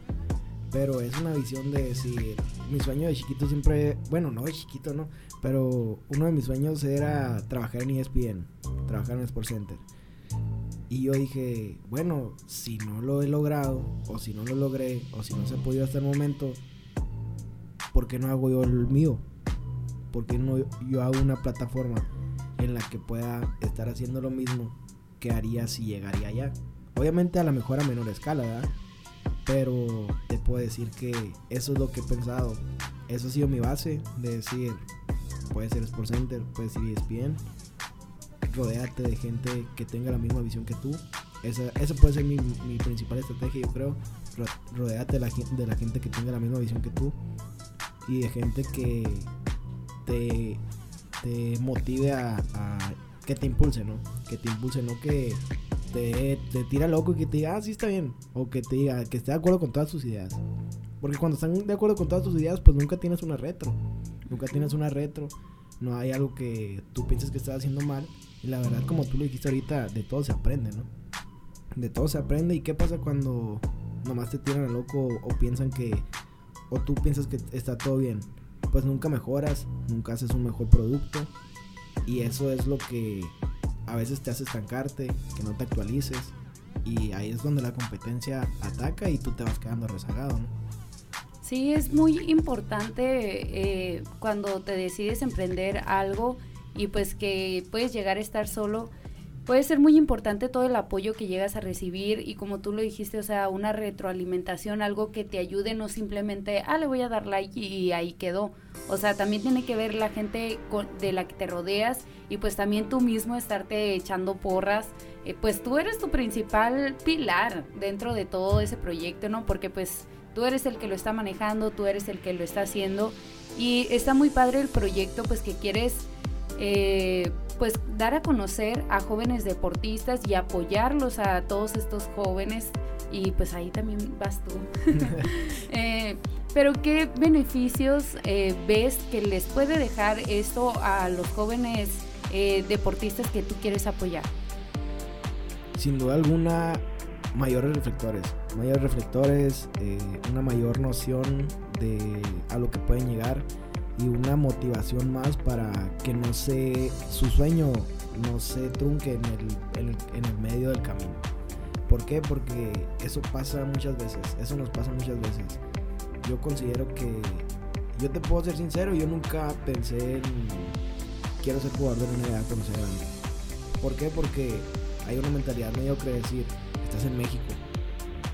pero 0.70 1.00
es 1.00 1.18
una 1.18 1.32
visión 1.32 1.70
de 1.72 1.82
decir, 1.82 2.36
mi 2.70 2.80
sueño 2.80 3.08
de 3.08 3.14
chiquito 3.14 3.48
siempre, 3.48 3.96
bueno, 4.10 4.30
no 4.30 4.42
de 4.42 4.52
chiquito, 4.52 4.92
¿no? 4.92 5.08
Pero 5.42 5.98
uno 6.08 6.26
de 6.26 6.32
mis 6.32 6.44
sueños 6.44 6.84
era 6.84 7.42
trabajar 7.48 7.82
en 7.82 7.90
ESPN, 7.90 8.46
trabajar 8.86 9.16
en 9.16 9.24
Sports 9.24 9.48
Center. 9.48 9.76
Y 10.88 11.02
yo 11.02 11.12
dije, 11.12 11.78
bueno, 11.88 12.34
si 12.46 12.78
no 12.78 13.00
lo 13.00 13.22
he 13.22 13.28
logrado, 13.28 13.84
o 14.08 14.18
si 14.18 14.34
no 14.34 14.44
lo 14.44 14.54
logré, 14.54 15.02
o 15.12 15.22
si 15.22 15.34
no 15.34 15.46
se 15.46 15.54
ha 15.54 15.58
podido 15.58 15.84
hasta 15.84 15.98
el 15.98 16.04
momento, 16.04 16.52
¿por 17.92 18.06
qué 18.06 18.18
no 18.18 18.28
hago 18.28 18.50
yo 18.50 18.62
el 18.62 18.86
mío? 18.86 19.18
¿Por 20.12 20.26
qué 20.26 20.38
no 20.38 20.58
yo 20.88 21.02
hago 21.02 21.20
una 21.20 21.42
plataforma 21.42 22.06
en 22.58 22.74
la 22.74 22.80
que 22.88 22.98
pueda 22.98 23.56
estar 23.60 23.88
haciendo 23.88 24.20
lo 24.20 24.30
mismo 24.30 24.74
que 25.20 25.30
haría 25.30 25.66
si 25.66 25.84
llegaría 25.84 26.28
allá. 26.28 26.52
Obviamente 26.96 27.38
a 27.38 27.44
lo 27.44 27.52
mejor 27.52 27.80
a 27.80 27.84
menor 27.84 28.08
escala, 28.08 28.42
¿verdad? 28.42 28.68
Pero 29.44 30.06
te 30.28 30.38
puedo 30.38 30.58
decir 30.58 30.90
que 30.90 31.12
eso 31.50 31.72
es 31.72 31.78
lo 31.78 31.90
que 31.90 32.00
he 32.00 32.02
pensado. 32.02 32.54
Eso 33.08 33.28
ha 33.28 33.30
sido 33.30 33.48
mi 33.48 33.60
base 33.60 34.00
de 34.18 34.36
decir, 34.36 34.72
puede 35.52 35.68
ser 35.68 35.82
Sports 35.84 36.10
Center, 36.10 36.42
puede 36.54 36.68
ser 36.68 36.82
ESPN. 36.84 37.36
Rodéate 38.56 39.02
de 39.02 39.16
gente 39.16 39.66
que 39.76 39.84
tenga 39.84 40.10
la 40.10 40.18
misma 40.18 40.40
visión 40.40 40.64
que 40.64 40.74
tú. 40.74 40.90
Esa, 41.42 41.68
esa 41.80 41.94
puede 41.94 42.14
ser 42.14 42.24
mi, 42.24 42.36
mi, 42.66 42.78
principal 42.78 43.18
estrategia, 43.18 43.62
yo 43.62 43.72
creo. 43.72 43.96
Rodéate 44.74 45.14
de 45.14 45.20
la, 45.20 45.28
de 45.28 45.66
la 45.66 45.76
gente 45.76 46.00
que 46.00 46.08
tenga 46.08 46.32
la 46.32 46.40
misma 46.40 46.58
visión 46.58 46.80
que 46.80 46.90
tú. 46.90 47.12
Y 48.08 48.20
de 48.20 48.28
gente 48.28 48.62
que 48.72 49.08
te 50.06 50.58
te 51.22 51.58
motive 51.60 52.12
a, 52.12 52.42
que 53.24 53.34
te 53.34 53.46
impulse, 53.46 53.84
¿no? 53.84 53.98
Que 54.28 54.36
te 54.36 54.48
impulse, 54.48 54.82
no 54.82 54.98
que 55.00 55.34
te, 55.92 56.38
te 56.52 56.64
tira 56.64 56.86
loco 56.86 57.12
y 57.12 57.16
que 57.16 57.26
te 57.26 57.38
diga, 57.38 57.56
ah, 57.56 57.62
sí 57.62 57.72
está 57.72 57.86
bien. 57.86 58.14
O 58.34 58.48
que 58.48 58.62
te 58.62 58.76
diga 58.76 59.04
que 59.04 59.16
esté 59.16 59.32
de 59.32 59.38
acuerdo 59.38 59.58
con 59.58 59.72
todas 59.72 59.90
tus 59.90 60.04
ideas. 60.04 60.36
Porque 61.00 61.16
cuando 61.16 61.34
están 61.34 61.66
de 61.66 61.72
acuerdo 61.72 61.96
con 61.96 62.08
todas 62.08 62.24
tus 62.24 62.40
ideas, 62.40 62.60
pues 62.60 62.76
nunca 62.76 62.96
tienes 62.96 63.22
una 63.22 63.36
retro. 63.36 63.74
Nunca 64.30 64.46
tienes 64.46 64.72
una 64.72 64.88
retro. 64.88 65.28
No 65.80 65.96
hay 65.96 66.12
algo 66.12 66.34
que 66.34 66.82
tú 66.92 67.06
pienses 67.06 67.30
que 67.30 67.38
estás 67.38 67.56
haciendo 67.56 67.84
mal. 67.84 68.06
Y 68.46 68.48
la 68.48 68.60
verdad, 68.60 68.86
como 68.86 69.04
tú 69.04 69.18
lo 69.18 69.24
dijiste 69.24 69.48
ahorita, 69.48 69.88
de 69.88 70.04
todo 70.04 70.22
se 70.22 70.30
aprende, 70.30 70.70
¿no? 70.70 70.84
De 71.74 71.88
todo 71.88 72.06
se 72.06 72.16
aprende. 72.16 72.54
¿Y 72.54 72.60
qué 72.60 72.74
pasa 72.74 72.96
cuando 72.96 73.60
nomás 74.04 74.30
te 74.30 74.38
tiran 74.38 74.66
a 74.66 74.68
loco 74.68 75.08
o 75.20 75.28
piensan 75.40 75.70
que... 75.70 76.00
O 76.70 76.80
tú 76.80 76.94
piensas 76.94 77.26
que 77.26 77.40
está 77.50 77.76
todo 77.76 77.96
bien? 77.96 78.20
Pues 78.70 78.84
nunca 78.84 79.08
mejoras, 79.08 79.66
nunca 79.88 80.12
haces 80.12 80.30
un 80.30 80.44
mejor 80.44 80.68
producto. 80.68 81.26
Y 82.06 82.20
eso 82.20 82.52
es 82.52 82.68
lo 82.68 82.78
que 82.78 83.20
a 83.86 83.96
veces 83.96 84.20
te 84.20 84.30
hace 84.30 84.44
estancarte, 84.44 85.08
que 85.36 85.42
no 85.42 85.50
te 85.56 85.64
actualices. 85.64 86.32
Y 86.84 87.10
ahí 87.14 87.30
es 87.30 87.42
donde 87.42 87.62
la 87.62 87.74
competencia 87.74 88.48
ataca 88.60 89.10
y 89.10 89.18
tú 89.18 89.32
te 89.32 89.42
vas 89.42 89.58
quedando 89.58 89.88
rezagado, 89.88 90.38
¿no? 90.38 90.46
Sí, 91.42 91.72
es 91.72 91.92
muy 91.92 92.30
importante 92.30 93.96
eh, 93.96 94.04
cuando 94.20 94.60
te 94.60 94.76
decides 94.76 95.22
emprender 95.22 95.78
algo 95.86 96.38
y 96.76 96.88
pues 96.88 97.14
que 97.14 97.64
puedes 97.70 97.92
llegar 97.92 98.16
a 98.16 98.20
estar 98.20 98.48
solo. 98.48 98.90
Puede 99.44 99.62
ser 99.62 99.78
muy 99.78 99.96
importante 99.96 100.48
todo 100.48 100.64
el 100.64 100.74
apoyo 100.74 101.14
que 101.14 101.28
llegas 101.28 101.54
a 101.54 101.60
recibir 101.60 102.28
y 102.28 102.34
como 102.34 102.58
tú 102.58 102.72
lo 102.72 102.82
dijiste, 102.82 103.16
o 103.16 103.22
sea, 103.22 103.48
una 103.48 103.72
retroalimentación, 103.72 104.82
algo 104.82 105.12
que 105.12 105.22
te 105.22 105.38
ayude, 105.38 105.74
no 105.74 105.88
simplemente, 105.88 106.64
ah, 106.66 106.78
le 106.78 106.88
voy 106.88 107.00
a 107.02 107.08
dar 107.08 107.28
like 107.28 107.58
y, 107.58 107.92
ahí 107.92 108.12
quedó. 108.14 108.50
O 108.88 108.96
sea, 108.96 109.14
también 109.14 109.42
tiene 109.42 109.64
que 109.64 109.76
ver 109.76 109.94
la 109.94 110.08
gente 110.08 110.58
de 111.00 111.12
la 111.12 111.28
que 111.28 111.34
te 111.34 111.46
rodeas 111.46 112.00
y 112.28 112.38
pues 112.38 112.56
también 112.56 112.88
tú 112.88 113.00
mismo 113.00 113.36
estarte 113.36 113.94
echando 113.94 114.34
porras. 114.34 114.88
Eh, 115.24 115.36
pues 115.40 115.62
tú 115.62 115.78
eres 115.78 115.98
tu 116.00 116.10
principal 116.10 116.96
pilar 117.04 117.64
dentro 117.78 118.14
de 118.14 118.24
todo 118.24 118.60
ese 118.60 118.76
proyecto, 118.76 119.28
¿no? 119.28 119.46
Porque 119.46 119.70
pues 119.70 120.06
tú 120.34 120.44
eres 120.44 120.66
el 120.66 120.76
que 120.76 120.88
lo 120.88 120.96
está 120.96 121.12
manejando, 121.12 121.70
tú 121.70 121.86
eres 121.86 122.08
el 122.08 122.18
que 122.18 122.32
lo 122.32 122.42
está 122.42 122.62
haciendo 122.62 123.12
y 123.58 123.86
está 123.90 124.12
muy 124.12 124.28
padre 124.28 124.60
el 124.60 124.68
proyecto 124.68 125.22
pues 125.22 125.40
que 125.40 125.52
quieres 125.54 125.94
eh, 126.58 127.30
pues 127.58 127.74
dar 127.96 128.14
a 128.14 128.22
conocer 128.22 128.84
a 128.88 129.00
jóvenes 129.00 129.44
deportistas 129.44 130.20
y 130.28 130.34
apoyarlos 130.34 131.18
a 131.18 131.42
todos 131.42 131.74
estos 131.74 132.08
jóvenes 132.14 132.70
y 133.10 133.30
pues 133.32 133.54
ahí 133.54 133.70
también 133.70 133.98
vas 134.18 134.40
tú. 134.44 134.54
Eh, 135.72 136.16
pero 136.54 136.72
¿qué 136.72 137.10
beneficios 137.20 138.16
eh, 138.24 138.54
ves 138.66 138.98
que 139.10 139.20
les 139.20 139.44
puede 139.44 139.78
dejar 139.78 140.18
esto 140.30 140.72
a 140.80 141.08
los 141.10 141.26
jóvenes 141.28 141.90
deportistas 142.68 143.28
que 143.30 143.42
tú 143.42 143.54
quieres 143.60 143.86
apoyar? 143.86 144.22
Sin 145.78 145.98
duda 145.98 146.14
alguna 146.14 146.74
mayores 147.34 147.74
reflectores, 147.74 148.22
mayores 148.56 148.82
reflectores, 148.82 149.68
una 150.30 150.42
mayor 150.42 150.80
noción 150.80 151.46
de 151.78 152.22
a 152.50 152.58
lo 152.58 152.70
que 152.70 152.78
pueden 152.78 153.08
llegar 153.08 153.42
y 153.98 154.08
una 154.08 154.36
motivación 154.36 155.12
más 155.12 155.36
para 155.36 155.70
que 156.02 156.12
no 156.12 156.32
se 156.32 156.90
su 157.10 157.26
sueño 157.26 157.72
no 158.30 158.40
se 158.40 158.68
trunque 158.70 159.14
en 159.14 159.24
el, 159.24 159.96
en 160.14 160.24
el 160.24 160.38
medio 160.38 160.70
del 160.70 160.82
camino. 160.82 161.12
¿Por 161.88 162.04
qué? 162.04 162.20
Porque 162.20 162.72
eso 163.04 163.20
pasa 163.32 163.64
muchas 163.64 163.96
veces, 163.96 164.18
eso 164.40 164.56
nos 164.56 164.70
pasa 164.70 164.90
muchas 164.92 165.20
veces. 165.20 165.44
Yo 166.28 166.40
considero 166.40 166.92
que, 166.94 167.20
yo 168.00 168.10
te 168.10 168.20
puedo 168.20 168.44
ser 168.44 168.56
sincero, 168.56 168.94
yo 168.94 169.06
nunca 169.06 169.52
pensé 169.64 170.16
en 170.16 170.22
quiero 171.42 171.60
ser 171.60 171.70
jugador 171.78 171.98
de 171.98 172.16
una 172.16 172.28
edad 172.28 172.42
cuando 172.48 172.64
sea 172.64 172.76
grande. 172.76 173.04
¿Por 173.80 173.94
qué? 173.94 174.10
Porque 174.12 174.58
hay 175.06 175.18
una 175.18 175.30
mentalidad 175.30 175.72
mediocre 175.76 176.12
de 176.12 176.22
decir, 176.22 176.44
estás 176.84 177.04
en 177.04 177.16
México. 177.16 177.44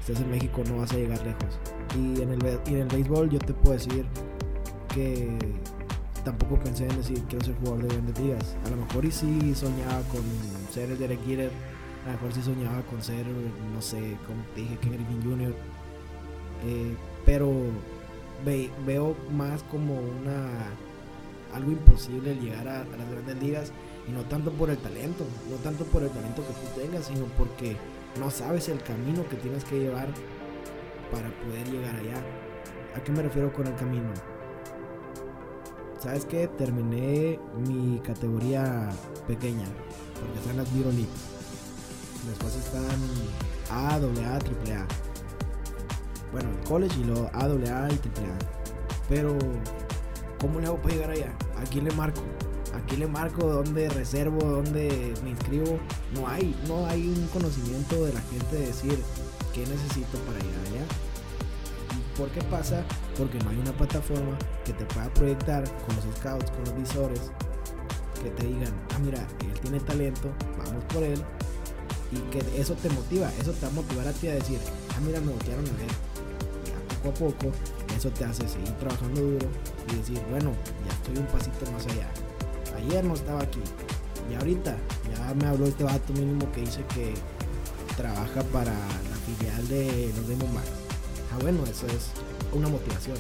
Estás 0.01 0.23
en 0.23 0.31
México, 0.31 0.63
no 0.67 0.79
vas 0.79 0.93
a 0.93 0.97
llegar 0.97 1.21
lejos. 1.27 1.59
Y 1.95 2.23
en 2.23 2.31
el, 2.31 2.61
en 2.67 2.77
el 2.79 2.89
béisbol 2.89 3.29
yo 3.29 3.39
te 3.39 3.53
puedo 3.53 3.75
decir 3.75 4.07
que 4.95 5.39
tampoco 6.25 6.57
pensé 6.59 6.87
en 6.87 6.97
decir 6.97 7.23
quiero 7.29 7.45
ser 7.45 7.55
jugador 7.57 7.83
de 7.83 7.89
grandes 7.89 8.19
ligas. 8.21 8.57
A 8.67 8.71
lo 8.71 8.77
mejor 8.77 9.05
y 9.05 9.11
sí 9.11 9.55
soñaba 9.55 10.01
con 10.11 10.23
ser 10.73 10.91
el 10.91 10.99
Derek 10.99 11.25
Jeter. 11.25 11.51
A 12.05 12.07
lo 12.07 12.13
mejor 12.13 12.33
sí 12.33 12.43
soñaba 12.43 12.83
con 12.83 13.03
ser, 13.03 13.25
no 13.27 13.81
sé, 13.81 14.17
como 14.27 14.43
te 14.55 14.63
dije, 14.63 14.77
Ken 14.79 14.93
Griffin 14.93 15.23
Jr. 15.23 15.55
Eh, 16.65 16.97
pero 17.25 17.53
veo 18.87 19.17
más 19.33 19.63
como 19.65 19.95
una 19.95 20.49
algo 21.55 21.71
imposible 21.71 22.35
llegar 22.35 22.67
a, 22.67 22.81
a, 22.81 22.97
las 22.97 23.11
grandes 23.11 23.43
ligas 23.43 23.73
y 24.09 24.13
no 24.13 24.23
tanto 24.23 24.51
por 24.53 24.71
el 24.71 24.79
talento, 24.79 25.25
no 25.51 25.57
tanto 25.57 25.85
por 25.85 26.03
el 26.03 26.09
talento 26.11 26.43
que 26.47 26.53
tú 26.55 26.81
tengas, 26.81 27.07
sino 27.07 27.27
porque 27.39 27.77
no 28.19 28.31
sabes 28.31 28.69
el 28.69 28.83
camino 28.83 29.29
que 29.29 29.37
tienes 29.37 29.65
que 29.65 29.79
llevar 29.79 30.09
para 31.13 31.29
poder 31.29 31.69
llegar 31.71 31.95
allá. 31.95 32.23
¿A 32.97 33.05
qué 33.05 33.13
me 33.13 33.23
refiero 33.23 33.53
con 33.53 33.67
el 33.67 33.75
camino? 33.77 34.32
¿Sabes 36.03 36.25
qué? 36.25 36.49
Terminé 36.49 37.38
mi 37.69 38.01
categoría 38.01 38.91
pequeña, 39.29 39.67
porque 40.19 40.38
están 40.41 40.57
las 40.57 40.73
Little 40.73 41.07
Después 42.27 42.57
están 42.57 42.99
A, 43.71 43.95
AA, 43.95 44.35
AAA. 44.35 44.87
Bueno, 46.33 46.49
el 46.49 46.69
college 46.69 46.99
y 46.99 47.05
luego 47.05 47.31
A, 47.33 47.45
AA 47.45 47.88
y 47.88 47.95
AAA. 47.95 48.38
Pero, 49.09 49.38
¿cómo 50.41 50.59
le 50.59 50.67
hago 50.67 50.79
para 50.79 50.95
llegar 50.95 51.11
allá? 51.11 51.33
¿A 51.57 51.62
quién 51.65 51.85
le 51.85 51.93
marco? 51.93 52.21
aquí 52.75 52.97
le 52.97 53.07
marco 53.07 53.47
dónde 53.47 53.88
reservo, 53.91 54.41
dónde 54.45 55.15
me 55.23 55.31
inscribo. 55.31 55.79
No 56.15 56.27
hay, 56.27 56.57
no 56.67 56.87
hay 56.87 57.07
un 57.07 57.29
conocimiento 57.29 58.05
de 58.05 58.12
la 58.12 58.21
gente 58.23 58.57
de 58.57 58.67
decir 58.67 58.99
qué 59.55 59.61
necesito 59.61 60.19
para 60.27 60.38
llegar 60.41 60.67
allá. 60.67 60.85
¿Y 62.12 62.18
por 62.18 62.29
qué 62.31 62.42
pasa? 62.42 62.85
Porque 63.16 63.38
no 63.38 63.51
hay 63.51 63.59
una 63.59 63.72
plataforma 63.72 64.37
que 64.64 64.72
te 64.72 64.85
pueda 64.85 65.12
proyectar 65.14 65.64
con 65.87 65.96
los 65.96 66.05
scouts, 66.16 66.51
con 66.51 66.64
los 66.64 66.77
visores, 66.77 67.31
que 68.22 68.31
te 68.31 68.46
digan, 68.46 68.72
ah 68.94 68.98
mira, 68.98 69.27
él 69.40 69.61
tiene 69.61 69.81
talento, 69.81 70.31
vamos 70.59 70.85
por 70.92 71.03
él. 71.03 71.22
Y 72.11 72.16
que 72.31 72.61
eso 72.61 72.75
te 72.75 72.90
motiva, 72.90 73.31
eso 73.40 73.53
te 73.53 73.66
va 73.66 73.72
a 73.72 73.75
motivar 73.75 74.07
a 74.07 74.12
ti 74.12 74.29
a 74.29 74.35
decir, 74.35 74.59
ah 74.90 75.01
mira, 75.05 75.20
me 75.20 75.33
voltearon 75.33 75.64
a 75.64 75.72
ver. 75.72 75.90
Y 76.90 77.09
poco 77.09 77.27
a 77.27 77.31
poco, 77.31 77.53
eso 77.96 78.11
te 78.11 78.25
hace 78.25 78.46
seguir 78.48 78.72
trabajando 78.72 79.20
duro 79.20 79.46
y 79.90 79.96
decir, 79.96 80.20
bueno, 80.31 80.53
ya 80.87 80.92
estoy 80.92 81.16
un 81.16 81.27
pasito 81.27 81.70
más 81.72 81.87
allá 81.87 82.09
ayer 82.77 83.05
no 83.05 83.14
estaba 83.14 83.42
aquí. 83.42 83.61
Y 84.31 84.35
ahorita 84.35 84.77
ya 85.11 85.35
me 85.35 85.46
habló 85.46 85.66
este 85.66 85.85
vato 85.85 86.12
mínimo 86.12 86.51
que 86.53 86.62
dice 86.62 86.85
que 86.94 87.14
trabaja 87.96 88.42
para 88.53 88.72
la 88.72 89.16
filial 89.27 89.68
de 89.68 90.12
los 90.16 90.29
Diamondbacks. 90.29 90.82
Ah, 91.33 91.38
bueno, 91.40 91.64
eso 91.64 91.87
es 91.87 92.11
una 92.53 92.68
motivación. 92.68 93.16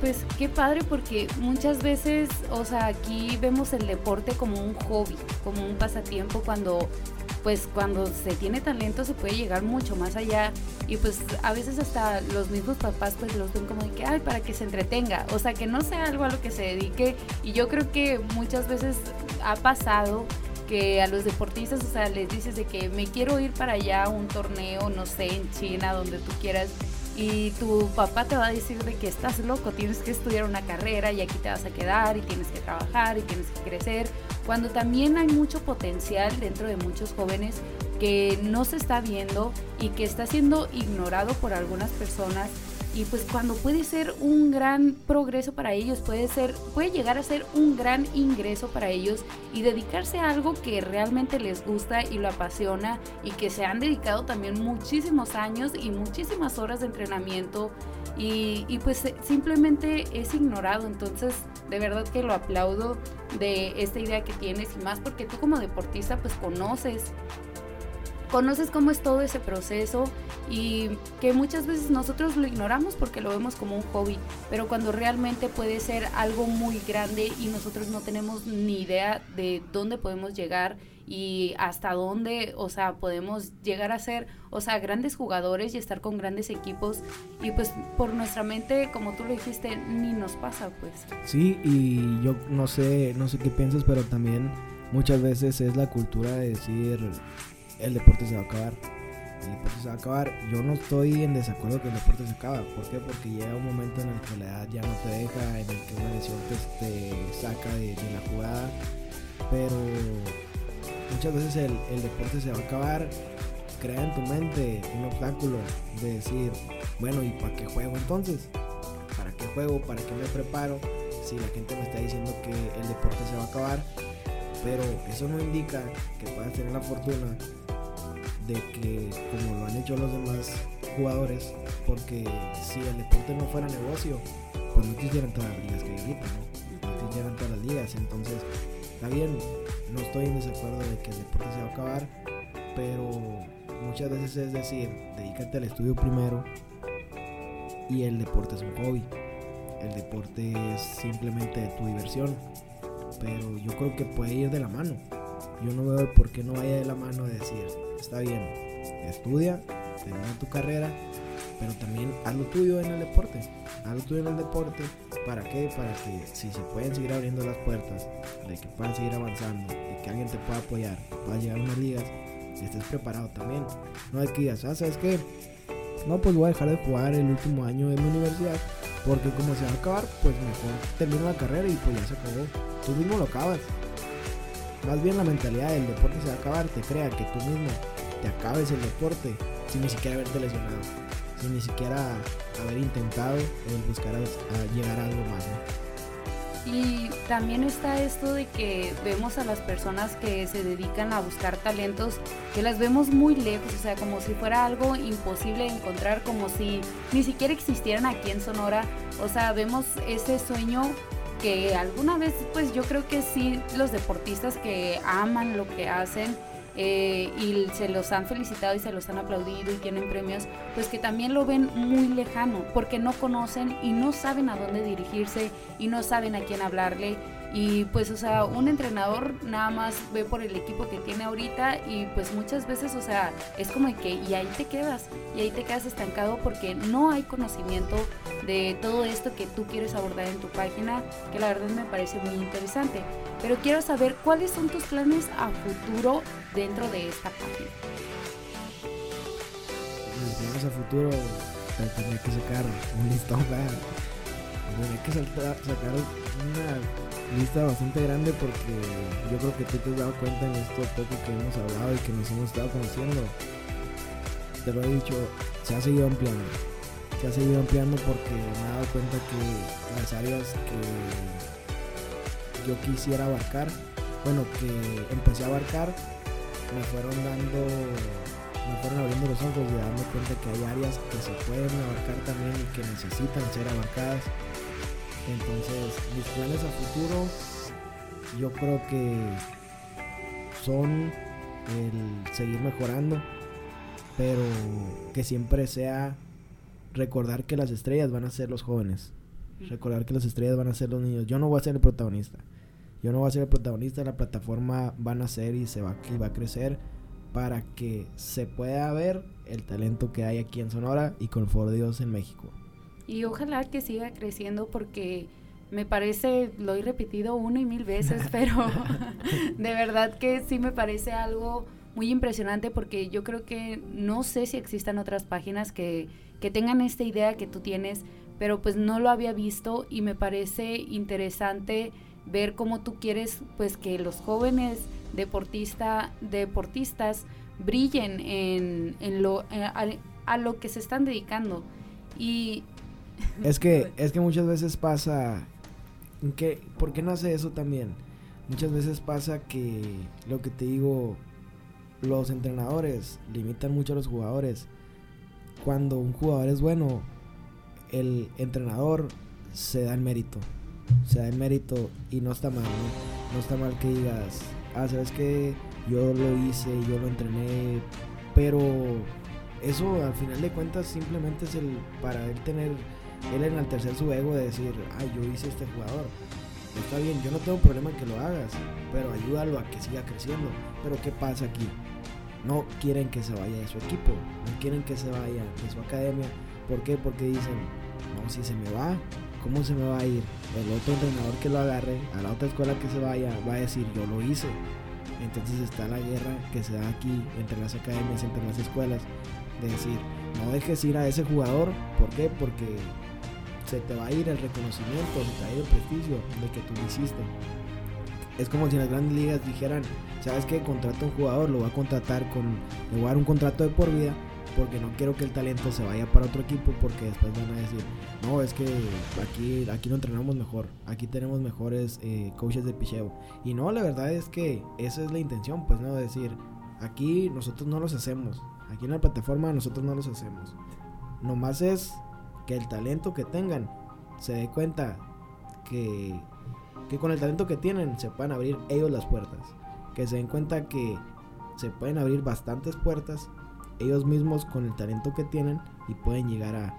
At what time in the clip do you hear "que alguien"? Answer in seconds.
170.02-170.26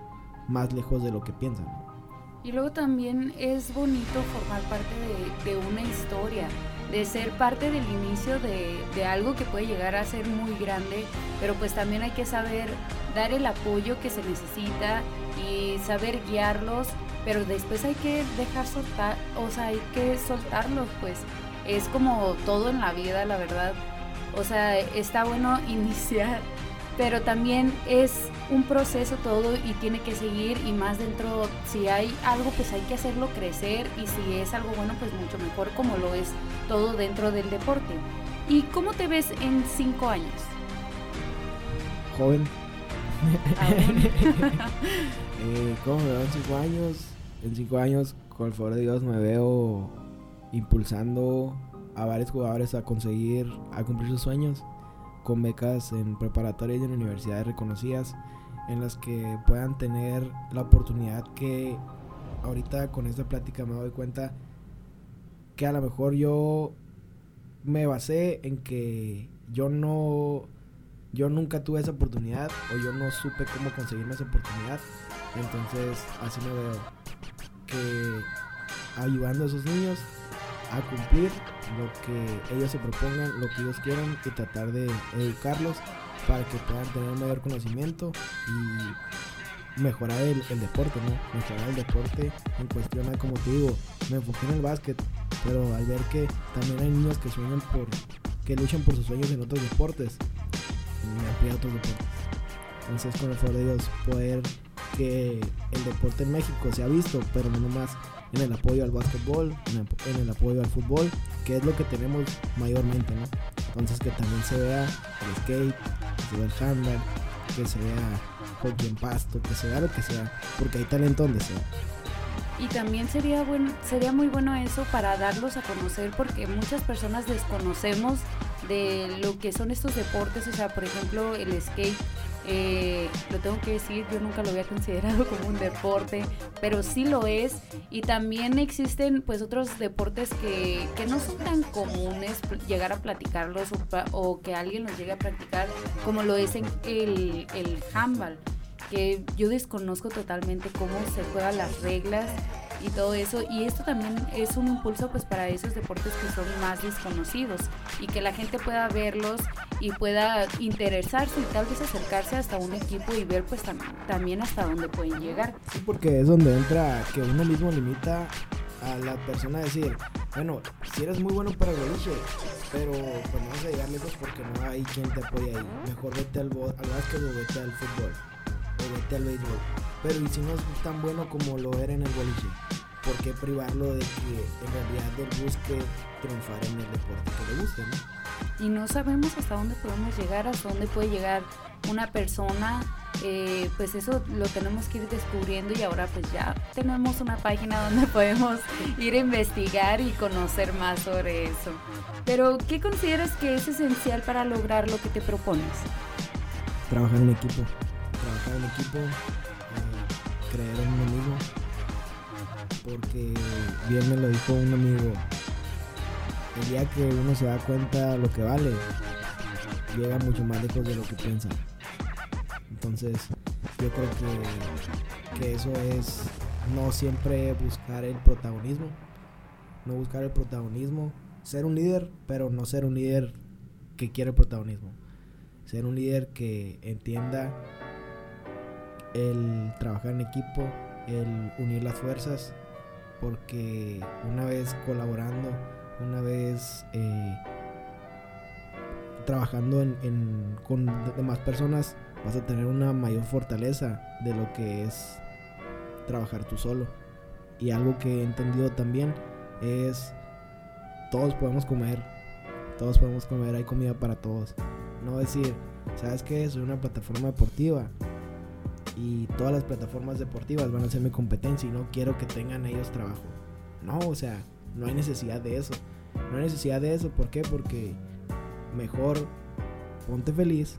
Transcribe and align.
más 0.47 0.73
lejos 0.73 1.03
de 1.03 1.11
lo 1.11 1.21
que 1.21 1.33
piensan. 1.33 1.67
Y 2.43 2.51
luego 2.51 2.71
también 2.71 3.33
es 3.37 3.73
bonito 3.73 4.21
formar 4.33 4.61
parte 4.63 4.93
de, 5.45 5.55
una 5.55 5.81
historia, 5.81 6.47
de 6.91 7.05
ser 7.05 7.31
parte 7.37 7.71
del 7.71 7.83
inicio 7.89 8.37
de, 8.39 8.83
de, 8.95 9.05
algo 9.05 9.33
que 9.33 9.45
puede 9.45 9.65
llegar 9.65 9.95
a 9.95 10.03
ser 10.03 10.27
muy 10.27 10.53
grande, 10.57 11.05
pero 11.39 11.53
pues 11.53 11.73
también 11.73 12.01
hay 12.01 12.11
que 12.11 12.25
saber 12.25 12.69
dar 13.15 13.31
el 13.31 13.45
apoyo 13.45 13.97
que 14.01 14.09
se 14.09 14.21
necesita 14.23 15.01
y 15.37 15.77
saber 15.79 16.19
guiarlos, 16.29 16.87
pero 17.25 17.45
después 17.45 17.83
hay 17.85 17.95
que 17.95 18.23
dejar 18.37 18.67
soltar, 18.67 19.15
o 19.37 19.49
sea, 19.49 19.67
hay 19.67 19.81
que 19.93 20.17
soltarlos, 20.17 20.87
pues 20.99 21.19
es 21.67 21.87
como 21.89 22.35
todo 22.45 22.69
en 22.69 22.81
la 22.81 22.93
vida, 22.93 23.25
la 23.25 23.37
verdad. 23.37 23.73
O 24.37 24.43
sea, 24.43 24.77
está 24.77 25.23
bueno 25.23 25.59
iniciar 25.67 26.39
pero 26.97 27.21
también 27.21 27.73
es 27.87 28.29
un 28.49 28.63
proceso 28.63 29.15
todo 29.23 29.55
y 29.55 29.73
tiene 29.81 29.99
que 30.01 30.13
seguir 30.13 30.57
y 30.65 30.71
más 30.71 30.99
dentro, 30.99 31.47
si 31.65 31.87
hay 31.87 32.13
algo 32.25 32.51
pues 32.51 32.71
hay 32.71 32.81
que 32.81 32.93
hacerlo 32.93 33.27
crecer 33.29 33.87
y 33.97 34.07
si 34.07 34.35
es 34.35 34.53
algo 34.53 34.71
bueno 34.75 34.93
pues 34.99 35.11
mucho 35.13 35.37
mejor 35.39 35.69
como 35.71 35.97
lo 35.97 36.13
es 36.13 36.29
todo 36.67 36.93
dentro 36.93 37.31
del 37.31 37.49
deporte. 37.49 37.93
¿Y 38.49 38.63
cómo 38.63 38.93
te 38.93 39.07
ves 39.07 39.31
en 39.41 39.63
cinco 39.65 40.09
años? 40.09 40.33
Joven. 42.17 42.62
eh, 45.41 45.75
¿Cómo 45.85 45.97
me 45.97 46.05
veo 46.05 46.21
en 46.21 46.27
cinco 46.31 46.55
años? 46.57 47.05
En 47.43 47.55
cinco 47.55 47.77
años, 47.77 48.15
con 48.29 48.47
el 48.47 48.53
favor 48.53 48.73
de 48.75 48.81
Dios, 48.81 49.01
me 49.01 49.17
veo 49.17 49.89
impulsando 50.51 51.55
a 51.95 52.05
varios 52.05 52.31
jugadores 52.31 52.73
a 52.75 52.83
conseguir, 52.83 53.51
a 53.71 53.83
cumplir 53.83 54.09
sus 54.09 54.21
sueños 54.21 54.63
con 55.23 55.41
becas 55.41 55.91
en 55.91 56.17
preparatorias 56.17 56.81
y 56.81 56.85
en 56.85 56.91
universidades 56.91 57.47
reconocidas 57.47 58.15
en 58.67 58.81
las 58.81 58.97
que 58.97 59.37
puedan 59.47 59.77
tener 59.77 60.29
la 60.51 60.61
oportunidad 60.61 61.23
que 61.33 61.77
ahorita 62.43 62.91
con 62.91 63.07
esta 63.07 63.27
plática 63.27 63.65
me 63.65 63.73
doy 63.73 63.89
cuenta 63.91 64.33
que 65.55 65.67
a 65.67 65.71
lo 65.71 65.81
mejor 65.81 66.13
yo 66.13 66.73
me 67.63 67.85
basé 67.85 68.41
en 68.43 68.57
que 68.57 69.29
yo 69.51 69.69
no 69.69 70.43
yo 71.13 71.29
nunca 71.29 71.63
tuve 71.63 71.79
esa 71.79 71.91
oportunidad 71.91 72.51
o 72.73 72.77
yo 72.77 72.91
no 72.91 73.09
supe 73.11 73.45
cómo 73.55 73.71
conseguirme 73.73 74.13
esa 74.13 74.25
oportunidad 74.25 74.79
entonces 75.35 76.03
así 76.21 76.41
me 76.41 76.53
veo 76.53 76.79
que 77.67 79.01
ayudando 79.01 79.45
a 79.45 79.47
esos 79.47 79.63
niños 79.65 79.99
a 80.71 80.81
cumplir 80.81 81.31
lo 81.77 81.91
que 82.01 82.55
ellos 82.55 82.71
se 82.71 82.79
propongan, 82.79 83.39
lo 83.39 83.47
que 83.49 83.61
ellos 83.61 83.79
quieran 83.83 84.17
y 84.25 84.29
tratar 84.31 84.71
de 84.71 84.89
educarlos 85.15 85.77
para 86.27 86.43
que 86.45 86.57
puedan 86.57 86.85
tener 86.93 87.09
un 87.09 87.19
mayor 87.19 87.41
conocimiento 87.41 88.11
y 88.47 89.81
mejorar 89.81 90.19
el, 90.21 90.59
deporte, 90.59 90.99
¿no? 91.01 91.39
Mejorar 91.39 91.69
el 91.69 91.75
deporte 91.75 92.31
en 92.59 92.67
cuestión 92.67 93.11
de, 93.11 93.17
como 93.17 93.33
te 93.33 93.51
digo, 93.51 93.75
me 94.09 94.17
enfoqué 94.17 94.45
en 94.47 94.53
el 94.53 94.61
básquet, 94.61 95.01
pero 95.43 95.73
al 95.75 95.85
ver 95.85 96.01
que 96.11 96.27
también 96.53 96.79
hay 96.79 96.89
niños 96.89 97.17
que 97.17 97.29
sueñan 97.29 97.61
por, 97.61 97.87
que 98.45 98.55
luchan 98.55 98.81
por 98.81 98.95
sus 98.95 99.05
sueños 99.05 99.31
en 99.31 99.41
otros 99.41 99.61
deportes, 99.61 100.17
me 101.07 101.51
a 101.51 101.55
otros 101.55 101.73
deportes. 101.73 102.05
Entonces, 102.81 103.21
con 103.21 103.31
el 103.31 103.37
favor 103.37 103.55
de 103.55 103.63
Dios, 103.63 103.89
poder 104.05 104.41
que 104.97 105.39
el 105.71 105.83
deporte 105.85 106.23
en 106.23 106.31
México 106.31 106.69
se 106.73 106.83
ha 106.83 106.87
visto, 106.87 107.19
pero 107.33 107.49
no 107.49 107.59
nomás 107.59 107.91
en 108.33 108.41
el 108.41 108.53
apoyo 108.53 108.83
al 108.83 108.91
básquetbol, 108.91 109.55
en 109.67 110.19
el, 110.21 110.29
apoyo 110.29 110.61
al 110.61 110.67
fútbol, 110.67 111.09
que 111.45 111.57
es 111.57 111.63
lo 111.63 111.75
que 111.75 111.83
tenemos 111.85 112.23
mayormente, 112.57 113.13
¿no? 113.15 113.25
Entonces 113.69 113.99
que 113.99 114.09
también 114.11 114.43
se 114.43 114.57
vea 114.57 114.83
el 114.83 115.43
skate, 115.43 115.75
se 116.29 116.37
vea 116.37 116.45
el 116.45 116.63
handball, 116.63 116.99
que 117.55 117.65
se 117.65 117.79
vea 117.79 118.21
hockey 118.61 118.87
en 118.87 118.95
pasto, 118.95 119.41
que 119.41 119.53
se 119.55 119.67
vea 119.67 119.81
lo 119.81 119.91
que 119.91 120.01
sea, 120.01 120.31
porque 120.57 120.79
hay 120.79 120.85
talento 120.85 121.23
donde 121.23 121.39
sea. 121.39 121.57
Y 122.59 122.67
también 122.67 123.07
sería 123.07 123.43
bueno, 123.43 123.71
sería 123.87 124.11
muy 124.11 124.27
bueno 124.27 124.55
eso 124.55 124.83
para 124.91 125.17
darlos 125.17 125.57
a 125.57 125.61
conocer 125.61 126.11
porque 126.15 126.47
muchas 126.47 126.81
personas 126.81 127.27
desconocemos 127.27 128.19
de 128.67 129.17
lo 129.21 129.37
que 129.39 129.51
son 129.51 129.71
estos 129.71 129.95
deportes, 129.95 130.47
o 130.47 130.53
sea, 130.53 130.69
por 130.69 130.83
ejemplo, 130.83 131.35
el 131.35 131.61
skate 131.61 131.95
eh, 132.45 133.07
lo 133.31 133.39
tengo 133.39 133.59
que 133.61 133.71
decir, 133.73 134.05
yo 134.11 134.19
nunca 134.19 134.43
lo 134.43 134.49
había 134.49 134.63
considerado 134.67 135.25
como 135.27 135.47
un 135.47 135.59
deporte, 135.59 136.25
pero 136.61 136.83
sí 136.83 137.05
lo 137.05 137.25
es. 137.25 137.55
Y 137.89 138.01
también 138.01 138.59
existen 138.59 139.21
pues 139.21 139.41
otros 139.41 139.79
deportes 139.79 140.29
que, 140.41 140.85
que 140.95 141.05
no 141.05 141.19
son 141.19 141.37
tan 141.37 141.63
comunes 141.63 142.39
llegar 142.67 142.91
a 142.91 142.97
platicarlos 142.97 143.69
o, 144.11 144.41
que 144.41 144.55
alguien 144.55 144.83
los 144.83 144.97
llegue 144.97 145.13
a 145.13 145.17
practicar, 145.17 145.67
como 146.03 146.23
lo 146.23 146.35
es 146.35 146.55
en 146.55 146.65
el, 146.85 147.47
el 147.53 147.83
handball, 147.93 148.37
que 148.89 149.23
yo 149.37 149.49
desconozco 149.49 150.09
totalmente 150.09 150.69
cómo 150.69 150.99
se 151.15 151.23
juegan 151.31 151.57
las 151.57 151.81
reglas 151.81 152.29
y 152.85 152.89
todo 152.89 153.13
eso. 153.13 153.43
Y 153.49 153.63
esto 153.63 153.83
también 153.83 154.15
es 154.35 154.57
un 154.57 154.67
impulso 154.67 155.09
pues 155.09 155.25
para 155.25 155.47
esos 155.47 155.75
deportes 155.75 156.13
que 156.13 156.31
son 156.31 156.45
más 156.61 156.81
desconocidos 156.81 157.61
y 157.99 158.07
que 158.07 158.21
la 158.21 158.33
gente 158.33 158.59
pueda 158.59 158.87
verlos 158.89 159.41
y 159.79 159.91
pueda 159.91 160.45
interesarse 160.59 161.39
y 161.39 161.53
tal 161.53 161.65
vez 161.65 161.81
acercarse 161.81 162.35
hasta 162.35 162.57
un 162.57 162.73
equipo 162.73 163.13
y 163.13 163.23
ver 163.23 163.43
pues 163.43 163.61
también 164.07 164.41
hasta 164.41 164.65
dónde 164.65 164.89
pueden 164.89 165.19
llegar. 165.19 165.53
Sí, 165.71 165.81
porque 165.85 166.21
es 166.21 166.27
donde 166.27 166.55
entra 166.55 167.03
que 167.13 167.21
uno 167.21 167.43
mismo 167.45 167.71
limita 167.71 168.27
a 168.83 168.95
la 168.97 169.15
persona 169.25 169.59
a 169.59 169.61
decir, 169.61 169.95
bueno, 170.35 170.61
si 170.93 171.03
eres 171.03 171.19
muy 171.19 171.33
bueno 171.33 171.51
para 171.57 171.71
el 171.71 171.77
boliche, 171.77 172.11
pero 172.71 172.91
pues 172.91 173.43
no 173.43 173.49
vas 173.49 173.65
a 173.65 173.69
llegar 173.69 173.89
lejos 173.89 174.11
porque 174.19 174.43
no 174.43 174.69
hay 174.69 174.83
quien 174.83 175.09
te 175.09 175.25
apoye 175.25 175.55
ahí. 175.55 175.67
Mejor 175.87 176.15
vete 176.15 176.39
al, 176.39 176.47
al 176.47 176.89
básquet 176.89 177.21
o 177.21 177.33
vete 177.35 177.59
al 177.59 177.71
fútbol 177.71 178.32
o 178.83 178.95
vete 178.95 179.15
al 179.15 179.23
béisbol. 179.23 179.59
Pero 180.03 180.19
y 180.19 180.27
si 180.27 180.41
no 180.41 180.53
es 180.53 180.83
tan 180.83 181.01
bueno 181.01 181.27
como 181.29 181.57
lo 181.57 181.77
era 181.79 181.93
en 181.93 182.03
el 182.03 182.09
boliche, 182.09 182.47
¿por 183.03 183.15
qué 183.23 183.33
privarlo 183.33 183.93
de 183.93 183.99
que 183.99 184.65
en 184.65 184.73
realidad 184.73 185.19
él 185.19 185.43
busque 185.43 185.79
triunfar 186.21 186.65
en 186.65 186.79
el 186.79 186.91
deporte 186.91 187.31
que 187.37 187.53
le 187.53 187.61
guste, 187.61 187.83
Y 188.59 188.69
no 188.69 188.87
sabemos 188.87 189.37
hasta 189.37 189.55
dónde 189.55 189.75
podemos 189.75 190.17
llegar, 190.17 190.47
hasta 190.47 190.69
dónde 190.69 190.87
puede 190.87 191.09
llegar 191.09 191.43
una 191.89 192.11
persona, 192.11 192.81
eh, 193.23 193.69
pues 193.77 193.95
eso 193.95 194.23
lo 194.37 194.45
tenemos 194.47 194.87
que 194.87 194.99
ir 194.99 195.09
descubriendo 195.09 195.73
y 195.77 195.83
ahora 195.83 196.07
pues 196.07 196.31
ya 196.31 196.55
tenemos 196.73 197.21
una 197.21 197.37
página 197.37 197.89
donde 197.89 198.07
podemos 198.13 198.59
ir 198.97 199.13
a 199.13 199.17
investigar 199.17 200.01
y 200.01 200.11
conocer 200.11 200.73
más 200.73 200.99
sobre 200.99 201.45
eso. 201.45 201.71
Pero, 202.25 202.57
¿qué 202.69 202.79
consideras 202.79 203.31
que 203.33 203.55
es 203.55 203.67
esencial 203.67 204.21
para 204.21 204.45
lograr 204.45 204.89
lo 204.89 204.97
que 204.97 205.09
te 205.09 205.21
propones? 205.21 205.63
Trabajar 206.89 207.17
en 207.19 207.31
equipo, 207.31 207.63
trabajar 208.23 208.55
en 208.55 208.63
equipo, 208.65 208.97
eh, 208.99 210.51
creer 210.51 210.79
en 210.79 210.93
uno 210.93 211.05
mismo 211.11 211.37
porque 212.83 213.33
bien 213.89 214.09
me 214.09 214.17
lo 214.17 214.27
dijo 214.27 214.53
un 214.53 214.73
amigo, 214.73 215.13
el 216.61 216.69
día 216.69 216.85
que 216.89 217.05
uno 217.05 217.33
se 217.33 217.45
da 217.45 217.57
cuenta 217.59 218.17
lo 218.17 218.29
que 218.31 218.43
vale, 218.43 218.71
llega 219.97 220.19
mucho 220.19 220.43
más 220.43 220.61
lejos 220.61 220.85
de 220.85 220.95
lo 220.95 221.03
que 221.03 221.15
piensan. 221.15 221.51
Entonces, 222.69 223.29
yo 223.79 223.89
creo 223.89 224.09
que, 224.11 225.39
que 225.39 225.53
eso 225.53 225.71
es 225.73 226.23
no 226.75 226.91
siempre 226.91 227.53
buscar 227.53 228.03
el 228.03 228.17
protagonismo, 228.17 228.87
no 229.85 229.93
buscar 229.93 230.23
el 230.23 230.31
protagonismo, 230.31 231.13
ser 231.43 231.65
un 231.65 231.75
líder, 231.75 232.11
pero 232.27 232.49
no 232.49 232.65
ser 232.65 232.85
un 232.85 232.95
líder 232.95 233.33
que 233.95 234.11
quiere 234.11 234.33
protagonismo. 234.33 234.91
Ser 235.65 235.85
un 235.85 235.95
líder 235.95 236.27
que 236.29 236.79
entienda 236.81 237.53
el 239.13 239.73
trabajar 239.79 240.11
en 240.11 240.21
equipo, 240.21 240.67
el 241.07 241.51
unir 241.57 241.83
las 241.83 241.95
fuerzas, 241.95 242.53
porque 243.19 244.01
una 244.29 244.45
vez 244.45 244.75
colaborando, 244.85 245.49
una 246.01 246.21
vez 246.21 246.85
eh, 246.93 247.37
trabajando 249.25 249.81
en, 249.81 250.57
con 250.67 250.85
demás 251.15 251.39
personas, 251.39 251.95
vas 252.25 252.35
a 252.35 252.45
tener 252.45 252.65
una 252.65 252.93
mayor 252.93 253.23
fortaleza 253.23 254.01
de 254.23 254.33
lo 254.33 254.51
que 254.53 254.83
es 254.83 255.17
trabajar 256.07 256.43
tú 256.43 256.57
solo. 256.57 256.87
Y 257.59 257.71
algo 257.71 257.97
que 257.99 258.19
he 258.19 258.23
entendido 258.23 258.71
también 258.71 259.13
es, 259.61 260.13
todos 261.11 261.33
podemos 261.35 261.65
comer, 261.65 262.03
todos 262.77 262.97
podemos 262.97 263.25
comer, 263.25 263.55
hay 263.55 263.63
comida 263.63 263.93
para 263.93 264.15
todos. 264.15 264.55
No 265.05 265.17
decir, 265.17 265.53
¿sabes 265.95 266.23
qué? 266.23 266.49
Soy 266.49 266.63
una 266.63 266.79
plataforma 266.79 267.27
deportiva 267.27 267.87
y 268.95 269.25
todas 269.37 269.53
las 269.53 269.63
plataformas 269.63 270.19
deportivas 270.19 270.71
van 270.71 270.83
a 270.83 270.89
ser 270.89 271.01
mi 271.01 271.09
competencia 271.09 271.67
y 271.67 271.71
no 271.71 271.87
quiero 271.91 272.17
que 272.17 272.25
tengan 272.25 272.65
ellos 272.65 272.91
trabajo. 272.91 273.23
No, 273.83 273.99
o 273.99 274.15
sea, 274.15 274.41
no 274.75 274.85
hay 274.85 274.93
necesidad 274.93 275.41
de 275.41 275.57
eso. 275.57 275.73
No 276.31 276.37
hay 276.37 276.43
necesidad 276.43 276.81
de 276.81 276.93
eso, 276.93 277.09
¿por 277.09 277.29
qué? 277.29 277.41
Porque 277.41 277.93
mejor 278.77 279.17
ponte 280.07 280.31
feliz 280.31 280.77